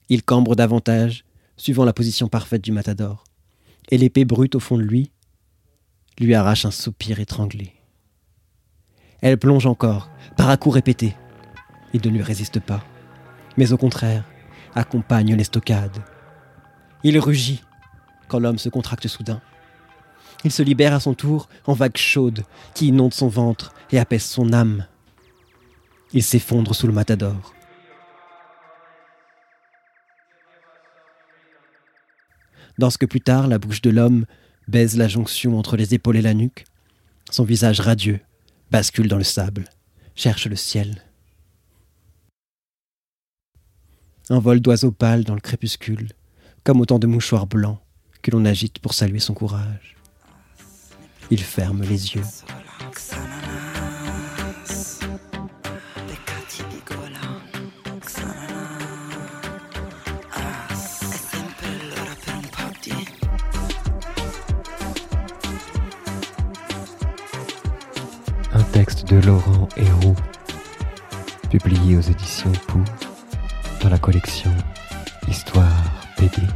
Il 0.09 0.23
cambre 0.23 0.55
davantage, 0.55 1.23
suivant 1.59 1.83
la 1.83 1.93
position 1.93 2.29
parfaite 2.29 2.63
du 2.63 2.71
matador, 2.71 3.25
et 3.91 3.97
l'épée 3.97 4.23
brute 4.23 4.55
au 4.55 4.59
fond 4.59 4.77
de 4.77 4.83
lui 4.83 5.11
lui 6.17 6.33
arrache 6.33 6.65
un 6.65 6.71
soupir 6.71 7.19
étranglé. 7.19 7.73
Elle 9.21 9.37
plonge 9.37 9.65
encore, 9.65 10.09
par 10.37 10.49
à 10.49 10.57
coups 10.57 10.75
répétés. 10.75 11.15
Il 11.93 12.01
ne 12.03 12.09
lui 12.09 12.21
résiste 12.21 12.59
pas, 12.59 12.83
mais 13.57 13.73
au 13.73 13.77
contraire, 13.77 14.23
accompagne 14.73 15.35
l'estocade. 15.35 16.03
Il 17.03 17.19
rugit 17.19 17.61
quand 18.27 18.39
l'homme 18.39 18.57
se 18.57 18.69
contracte 18.69 19.07
soudain. 19.07 19.41
Il 20.45 20.51
se 20.51 20.63
libère 20.63 20.93
à 20.93 20.99
son 20.99 21.13
tour 21.13 21.49
en 21.65 21.73
vagues 21.73 21.97
chaudes 21.97 22.43
qui 22.73 22.87
inondent 22.87 23.13
son 23.13 23.27
ventre 23.27 23.73
et 23.91 23.99
apaisent 23.99 24.23
son 24.23 24.53
âme. 24.53 24.85
Il 26.13 26.23
s'effondre 26.23 26.73
sous 26.73 26.87
le 26.87 26.93
matador. 26.93 27.53
Dans 32.79 32.89
ce 32.89 32.97
que 32.97 33.05
plus 33.05 33.19
tard 33.19 33.49
la 33.49 33.59
bouche 33.59 33.81
de 33.81 33.89
l'homme 33.89 34.25
baise 34.69 34.95
la 34.95 35.09
jonction 35.09 35.59
entre 35.59 35.75
les 35.75 35.93
épaules 35.93 36.15
et 36.15 36.21
la 36.21 36.33
nuque, 36.33 36.63
son 37.29 37.43
visage 37.43 37.81
radieux 37.81 38.21
bascule 38.71 39.09
dans 39.09 39.17
le 39.17 39.25
sable, 39.25 39.65
cherche 40.15 40.47
le 40.47 40.55
ciel. 40.55 41.03
Un 44.29 44.39
vol 44.39 44.61
d'oiseaux 44.61 44.93
pâles 44.93 45.25
dans 45.25 45.35
le 45.35 45.41
crépuscule, 45.41 46.07
comme 46.63 46.79
autant 46.79 46.99
de 46.99 47.07
mouchoirs 47.07 47.47
blancs 47.47 47.79
que 48.21 48.31
l'on 48.31 48.45
agite 48.45 48.79
pour 48.79 48.93
saluer 48.93 49.19
son 49.19 49.33
courage. 49.33 49.97
Il 51.31 51.41
ferme 51.41 51.81
les 51.81 52.15
yeux. 52.15 52.23
Texte 68.79 69.09
de 69.09 69.17
Laurent 69.17 69.67
Héroux, 69.75 70.15
publié 71.49 71.97
aux 71.97 72.01
éditions 72.01 72.53
Pou 72.65 72.81
dans 73.81 73.89
la 73.89 73.97
collection 73.97 74.51
Histoire 75.27 75.83
BD. 76.17 76.47